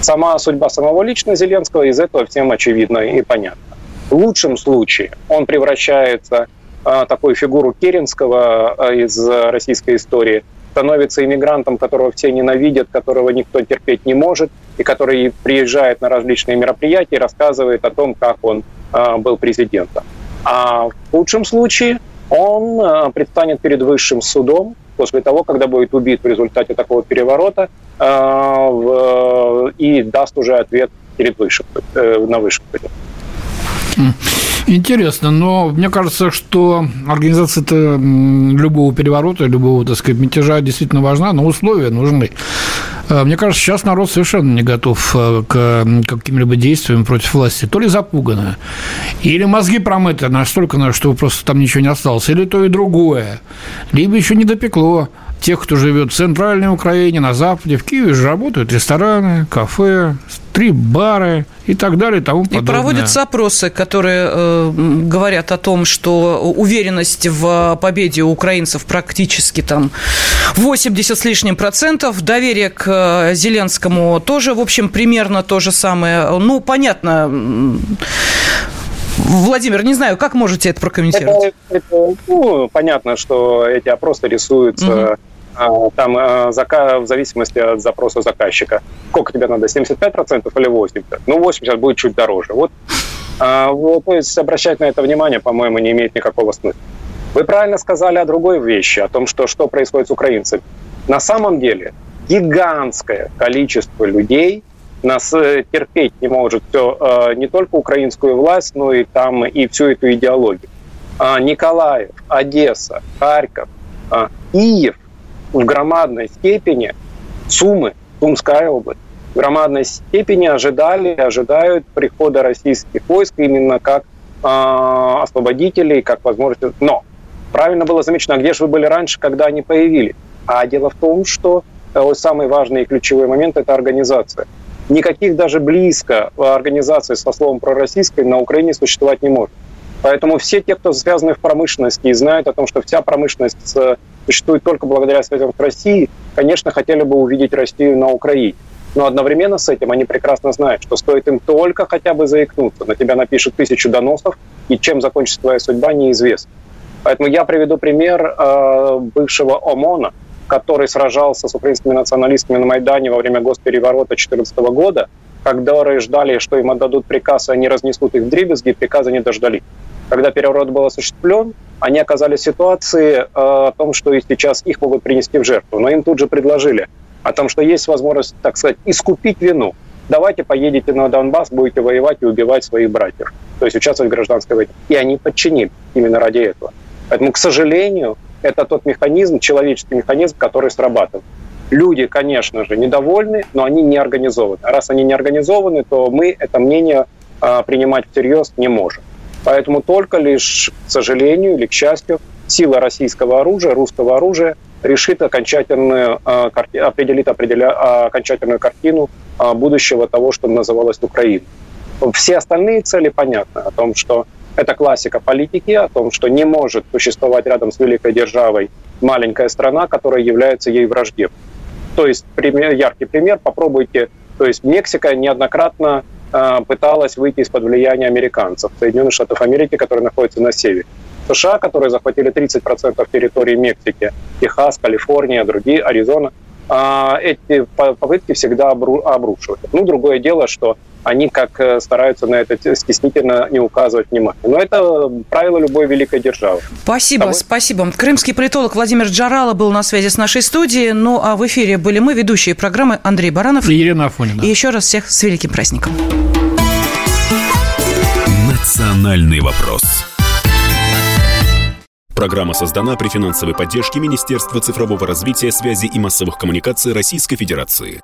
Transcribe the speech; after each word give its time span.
Сама 0.00 0.36
судьба 0.40 0.68
самого 0.68 1.04
лично 1.04 1.36
Зеленского 1.36 1.84
из 1.84 2.00
этого 2.00 2.26
всем 2.26 2.50
очевидно 2.50 2.98
и 2.98 3.22
понятно. 3.22 3.73
В 4.10 4.14
лучшем 4.14 4.56
случае 4.56 5.12
он 5.28 5.46
превращается 5.46 6.46
в 6.84 7.06
такую 7.06 7.34
фигуру 7.34 7.74
Керенского 7.78 8.92
из 8.92 9.18
российской 9.26 9.96
истории– 9.96 10.44
становится 10.74 11.24
иммигрантом, 11.24 11.78
которого 11.78 12.10
все 12.10 12.32
ненавидят, 12.32 12.88
которого 12.90 13.30
никто 13.30 13.60
терпеть 13.60 14.04
не 14.04 14.14
может, 14.14 14.50
и 14.76 14.82
который 14.82 15.32
приезжает 15.44 16.00
на 16.00 16.08
различные 16.08 16.56
мероприятия 16.56 17.14
и 17.14 17.18
рассказывает 17.18 17.84
о 17.84 17.90
том, 17.90 18.14
как 18.14 18.38
он 18.42 18.64
э, 18.92 19.16
был 19.18 19.36
президентом. 19.36 20.02
А 20.44 20.88
в 20.88 20.94
лучшем 21.12 21.44
случае 21.44 22.00
он 22.28 23.12
предстанет 23.12 23.60
перед 23.60 23.82
высшим 23.82 24.20
судом 24.20 24.74
после 24.96 25.20
того, 25.20 25.44
когда 25.44 25.68
будет 25.68 25.94
убит 25.94 26.24
в 26.24 26.26
результате 26.26 26.74
такого 26.74 27.04
переворота 27.04 27.68
и 29.78 30.02
даст 30.02 30.36
уже 30.36 30.56
ответ 30.56 30.90
перед 31.16 31.38
высшим, 31.38 31.66
э, 31.94 32.18
на 32.18 32.40
высшем 32.40 32.64
суде. 32.72 32.88
Интересно, 34.66 35.30
но 35.30 35.68
мне 35.68 35.90
кажется, 35.90 36.30
что 36.30 36.86
организация 37.06 37.96
любого 37.98 38.94
переворота, 38.94 39.44
любого, 39.44 39.84
так 39.84 39.96
сказать, 39.96 40.18
мятежа 40.18 40.60
действительно 40.62 41.02
важна, 41.02 41.32
но 41.34 41.44
условия 41.44 41.90
нужны. 41.90 42.30
Э, 43.10 43.24
мне 43.24 43.36
кажется, 43.36 43.62
сейчас 43.62 43.84
народ 43.84 44.10
совершенно 44.10 44.54
не 44.54 44.62
готов 44.62 45.14
э, 45.14 45.42
к 45.46 45.86
каким-либо 46.06 46.56
действиям 46.56 47.04
против 47.04 47.34
власти. 47.34 47.66
То 47.66 47.78
ли 47.78 47.88
запуганы, 47.88 48.56
или 49.22 49.44
мозги 49.44 49.78
промыты 49.78 50.28
настолько, 50.28 50.92
что 50.92 51.12
просто 51.12 51.44
там 51.44 51.58
ничего 51.58 51.82
не 51.82 51.88
осталось, 51.88 52.28
или 52.30 52.46
то 52.46 52.64
и 52.64 52.68
другое. 52.68 53.40
Либо 53.92 54.16
еще 54.16 54.34
не 54.34 54.44
допекло 54.44 55.08
тех, 55.44 55.60
кто 55.60 55.76
живет 55.76 56.10
в 56.10 56.16
центральной 56.16 56.68
Украине, 56.68 57.20
на 57.20 57.34
западе. 57.34 57.76
В 57.76 57.84
Киеве 57.84 58.14
же 58.14 58.26
работают 58.26 58.72
рестораны, 58.72 59.44
кафе, 59.44 60.16
три 60.54 60.70
бары 60.70 61.44
и 61.66 61.74
так 61.74 61.98
далее 61.98 62.22
и 62.22 62.24
тому 62.24 62.44
подобное. 62.44 62.62
И 62.62 62.66
проводятся 62.66 63.22
опросы, 63.22 63.68
которые 63.68 64.28
э, 64.30 64.72
говорят 64.74 65.52
о 65.52 65.58
том, 65.58 65.84
что 65.84 66.40
уверенность 66.56 67.26
в 67.28 67.78
победе 67.82 68.22
украинцев 68.22 68.86
практически 68.86 69.60
там 69.60 69.90
80 70.56 71.18
с 71.18 71.24
лишним 71.26 71.56
процентов, 71.56 72.22
доверие 72.22 72.70
к 72.70 72.84
э, 72.86 73.34
Зеленскому 73.34 74.20
тоже, 74.20 74.54
в 74.54 74.60
общем, 74.60 74.88
примерно 74.88 75.42
то 75.42 75.60
же 75.60 75.72
самое. 75.72 76.38
Ну, 76.38 76.60
понятно, 76.60 77.30
Владимир, 79.18 79.84
не 79.84 79.92
знаю, 79.92 80.16
как 80.16 80.32
можете 80.32 80.70
это 80.70 80.80
прокомментировать? 80.80 81.52
Это, 81.68 81.76
это, 81.76 82.14
ну, 82.28 82.70
понятно, 82.72 83.18
что 83.18 83.66
эти 83.68 83.90
опросы 83.90 84.26
рисуются 84.26 84.86
угу 84.86 85.18
там 85.54 86.16
а, 86.16 86.50
в 86.50 87.06
зависимости 87.06 87.58
от 87.58 87.80
запроса 87.80 88.22
заказчика. 88.22 88.82
Сколько 89.10 89.32
тебе 89.32 89.46
надо, 89.46 89.66
75% 89.66 90.52
или 90.56 90.68
80%? 90.68 91.20
Ну, 91.26 91.38
80 91.38 91.78
будет 91.78 91.96
чуть 91.96 92.14
дороже. 92.14 92.52
А, 93.40 93.70
вот, 93.70 94.04
то 94.04 94.14
есть 94.14 94.36
обращать 94.38 94.80
на 94.80 94.84
это 94.84 95.02
внимание, 95.02 95.40
по-моему, 95.40 95.78
не 95.78 95.92
имеет 95.92 96.14
никакого 96.14 96.52
смысла. 96.52 96.80
Вы 97.34 97.44
правильно 97.44 97.78
сказали 97.78 98.18
о 98.18 98.24
другой 98.24 98.60
вещи, 98.60 99.00
о 99.00 99.08
том, 99.08 99.26
что, 99.26 99.46
что 99.46 99.66
происходит 99.66 100.08
с 100.08 100.10
украинцами. 100.10 100.62
На 101.08 101.20
самом 101.20 101.58
деле 101.58 101.92
гигантское 102.28 103.30
количество 103.36 104.04
людей 104.04 104.62
нас 105.02 105.34
э, 105.34 105.64
терпеть 105.70 106.14
не 106.20 106.28
может 106.28 106.62
все, 106.68 107.32
не 107.36 107.48
только 107.48 107.74
украинскую 107.74 108.36
власть, 108.36 108.74
но 108.74 108.92
и 108.92 109.04
там 109.04 109.44
и 109.44 109.66
всю 109.66 109.86
эту 109.86 110.12
идеологию. 110.12 110.70
Николаев, 111.40 112.10
Одесса, 112.28 113.02
Харьков, 113.20 113.68
Киев 114.52 114.96
в 115.54 115.64
громадной 115.64 116.28
степени 116.28 116.94
Сумы, 117.48 117.94
Сумская 118.20 118.68
область, 118.68 119.00
в 119.34 119.38
громадной 119.38 119.84
степени 119.84 120.46
ожидали, 120.46 121.10
ожидают 121.10 121.86
прихода 121.86 122.42
российских 122.42 123.02
войск 123.08 123.34
именно 123.36 123.78
как 123.78 124.04
э, 124.42 124.46
освободителей, 124.46 126.02
как 126.02 126.24
возможность. 126.24 126.80
Но 126.80 127.04
правильно 127.52 127.84
было 127.84 128.02
замечено, 128.02 128.34
а 128.34 128.38
где 128.38 128.52
же 128.52 128.64
вы 128.64 128.68
были 128.68 128.86
раньше, 128.86 129.18
когда 129.18 129.46
они 129.46 129.62
появились? 129.62 130.16
А 130.46 130.66
дело 130.66 130.90
в 130.90 130.94
том, 130.94 131.24
что 131.24 131.64
э, 131.94 132.02
самый 132.14 132.48
важный 132.48 132.82
и 132.82 132.84
ключевой 132.84 133.26
момент– 133.26 133.56
это 133.58 133.74
организация. 133.74 134.46
Никаких 134.88 135.36
даже 135.36 135.60
близко 135.60 136.30
организаций 136.36 137.16
со 137.16 137.32
словом 137.32 137.58
пророссийской 137.58 138.24
на 138.24 138.38
Украине 138.38 138.74
существовать 138.74 139.22
не 139.22 139.30
может. 139.30 139.50
Поэтому 140.02 140.36
все 140.36 140.60
те, 140.60 140.74
кто 140.74 140.92
связаны 140.92 141.32
в 141.32 141.38
промышленности 141.38 142.08
и 142.08 142.12
знают 142.12 142.46
о 142.46 142.52
том, 142.52 142.66
что 142.66 142.82
вся 142.82 143.00
промышленность 143.00 143.74
э, 143.76 143.96
существует 144.26 144.62
только 144.62 144.86
благодаря 144.86 145.22
связям 145.22 145.52
с 145.56 145.60
Россией, 145.60 146.10
конечно, 146.34 146.70
хотели 146.70 147.02
бы 147.02 147.16
увидеть 147.16 147.52
Россию 147.52 147.98
на 147.98 148.08
Украине. 148.08 148.54
Но 148.94 149.06
одновременно 149.06 149.58
с 149.58 149.68
этим 149.68 149.90
они 149.90 150.04
прекрасно 150.04 150.52
знают, 150.52 150.82
что 150.82 150.96
стоит 150.96 151.26
им 151.26 151.40
только 151.40 151.86
хотя 151.86 152.14
бы 152.14 152.26
заикнуться, 152.26 152.84
на 152.84 152.94
тебя 152.94 153.16
напишут 153.16 153.54
тысячу 153.54 153.88
доносов, 153.88 154.38
и 154.68 154.78
чем 154.78 155.00
закончится 155.00 155.40
твоя 155.40 155.58
судьба, 155.58 155.92
неизвестно. 155.92 156.50
Поэтому 157.02 157.28
я 157.28 157.44
приведу 157.44 157.76
пример 157.76 158.34
э, 158.38 158.98
бывшего 159.14 159.60
ОМОНа, 159.72 160.14
который 160.46 160.88
сражался 160.88 161.48
с 161.48 161.54
украинскими 161.54 161.92
националистами 161.92 162.58
на 162.58 162.66
Майдане 162.66 163.10
во 163.10 163.18
время 163.18 163.40
госпереворота 163.40 164.10
2014 164.10 164.56
года, 164.58 165.08
которые 165.42 166.00
ждали, 166.00 166.38
что 166.38 166.56
им 166.56 166.70
отдадут 166.70 167.04
приказ, 167.04 167.48
и 167.48 167.52
они 167.52 167.68
разнесут 167.68 168.14
их 168.14 168.22
в 168.22 168.28
дребезги, 168.28 168.72
приказа 168.72 169.10
не 169.10 169.20
дождались 169.20 169.62
когда 170.08 170.30
переворот 170.30 170.70
был 170.70 170.86
осуществлен, 170.86 171.54
они 171.80 171.98
оказались 171.98 172.40
в 172.40 172.44
ситуации 172.44 173.16
э, 173.16 173.24
о 173.34 173.72
том, 173.76 173.92
что 173.92 174.12
и 174.12 174.20
сейчас 174.26 174.62
их 174.64 174.80
могут 174.80 175.02
принести 175.02 175.38
в 175.38 175.44
жертву. 175.44 175.78
Но 175.78 175.88
им 175.88 176.02
тут 176.02 176.18
же 176.18 176.26
предложили 176.26 176.88
о 177.22 177.32
том, 177.32 177.48
что 177.48 177.62
есть 177.62 177.88
возможность, 177.88 178.34
так 178.42 178.56
сказать, 178.56 178.76
искупить 178.84 179.40
вину. 179.40 179.74
Давайте 180.08 180.44
поедете 180.44 180.92
на 180.92 181.08
Донбасс, 181.08 181.50
будете 181.50 181.80
воевать 181.80 182.18
и 182.20 182.26
убивать 182.26 182.64
своих 182.64 182.90
братьев. 182.90 183.32
То 183.58 183.66
есть 183.66 183.76
участвовать 183.76 184.10
в 184.10 184.14
гражданской 184.14 184.56
войне. 184.56 184.72
И 184.88 184.94
они 184.94 185.16
подчинили 185.16 185.70
именно 185.94 186.20
ради 186.20 186.38
этого. 186.38 186.72
Поэтому, 187.08 187.32
к 187.32 187.38
сожалению, 187.38 188.16
это 188.42 188.64
тот 188.66 188.84
механизм, 188.84 189.38
человеческий 189.38 189.94
механизм, 189.94 190.36
который 190.36 190.70
срабатывает. 190.70 191.24
Люди, 191.70 192.06
конечно 192.06 192.64
же, 192.66 192.76
недовольны, 192.76 193.44
но 193.54 193.64
они 193.64 193.82
не 193.82 193.96
организованы. 193.96 194.58
Раз 194.62 194.90
они 194.90 195.02
не 195.02 195.14
организованы, 195.14 195.82
то 195.82 196.10
мы 196.10 196.36
это 196.38 196.58
мнение 196.58 197.06
э, 197.40 197.62
принимать 197.66 198.04
всерьез 198.10 198.52
не 198.58 198.68
можем. 198.68 199.02
Поэтому 199.44 199.82
только 199.82 200.18
лишь, 200.18 200.70
к 200.86 200.90
сожалению 200.90 201.54
или 201.54 201.66
к 201.66 201.72
счастью, 201.72 202.20
сила 202.46 202.80
российского 202.80 203.40
оружия, 203.40 203.74
русского 203.74 204.16
оружия 204.16 204.56
решит 204.82 205.22
а, 205.22 205.26
определит 205.26 207.28
определя, 207.28 207.70
а, 207.70 208.06
окончательную 208.06 208.58
картину 208.58 209.08
а, 209.38 209.54
будущего 209.54 210.08
того, 210.08 210.32
что 210.32 210.48
называлось 210.48 210.98
Украиной. 211.00 211.46
Все 212.12 212.38
остальные 212.38 212.82
цели 212.82 213.08
понятны 213.08 213.60
о 213.60 213.70
том, 213.70 213.94
что 213.94 214.26
это 214.56 214.74
классика 214.74 215.20
политики, 215.20 215.72
о 215.72 215.88
том, 215.88 216.10
что 216.10 216.28
не 216.28 216.44
может 216.44 216.84
существовать 216.92 217.46
рядом 217.46 217.72
с 217.72 217.78
великой 217.78 218.12
державой 218.12 218.70
маленькая 219.00 219.48
страна, 219.48 219.86
которая 219.86 220.22
является 220.22 220.70
ей 220.70 220.86
враждебной. 220.86 221.36
То 221.96 222.06
есть 222.06 222.24
пример, 222.34 222.74
яркий 222.74 223.04
пример, 223.04 223.38
попробуйте, 223.42 224.08
то 224.38 224.44
есть 224.44 224.64
Мексика 224.64 225.14
неоднократно 225.14 226.04
пыталась 226.66 227.16
выйти 227.16 227.40
из-под 227.40 227.62
влияния 227.62 228.06
американцев, 228.08 228.72
Соединенных 228.80 229.12
Штатов 229.12 229.40
Америки, 229.40 229.76
которые 229.76 230.04
находятся 230.04 230.42
на 230.42 230.50
севере. 230.50 230.84
США, 231.28 231.58
которые 231.58 231.90
захватили 231.90 232.30
30% 232.30 233.06
территории 233.12 233.54
Мексики, 233.54 234.12
Техас, 234.40 234.78
Калифорния, 234.78 235.44
другие, 235.44 235.80
Аризона, 235.80 236.32
а, 236.68 237.18
эти 237.22 237.66
попытки 237.76 238.32
всегда 238.32 238.70
обрушивают. 238.70 239.60
Ну, 239.72 239.84
другое 239.84 240.18
дело, 240.18 240.46
что 240.48 240.76
они 241.04 241.28
как 241.28 241.60
э, 241.60 241.80
стараются 241.80 242.26
на 242.26 242.36
это 242.36 242.56
стеснительно 242.74 243.48
не 243.50 243.60
указывать 243.60 244.10
внимание. 244.10 244.40
Но 244.42 244.58
это 244.58 245.10
правило 245.30 245.58
любой 245.58 245.86
великой 245.86 246.20
державы. 246.20 246.60
Спасибо, 246.82 247.24
Тобой... 247.24 247.34
спасибо. 247.34 247.92
Крымский 247.96 248.34
политолог 248.34 248.74
Владимир 248.74 249.06
Джарала 249.06 249.54
был 249.54 249.70
на 249.70 249.82
связи 249.82 250.08
с 250.08 250.16
нашей 250.16 250.42
студией. 250.42 250.92
Ну, 250.92 251.20
а 251.22 251.36
в 251.36 251.46
эфире 251.46 251.78
были 251.78 251.98
мы, 251.98 252.14
ведущие 252.14 252.54
программы 252.54 252.98
Андрей 253.02 253.30
Баранов 253.30 253.68
и 253.68 253.80
Ирина 253.80 254.06
Афонина. 254.06 254.42
И 254.42 254.46
еще 254.46 254.70
раз 254.70 254.84
всех 254.84 255.10
с 255.10 255.22
великим 255.22 255.50
праздником. 255.50 255.92
Национальный 258.50 259.40
вопрос. 259.40 259.82
Программа 262.14 262.54
создана 262.54 262.96
при 262.96 263.08
финансовой 263.08 263.54
поддержке 263.54 263.98
Министерства 264.00 264.60
цифрового 264.60 265.06
развития, 265.06 265.50
связи 265.50 265.86
и 265.86 265.98
массовых 265.98 266.38
коммуникаций 266.38 266.92
Российской 266.92 267.36
Федерации. 267.36 268.00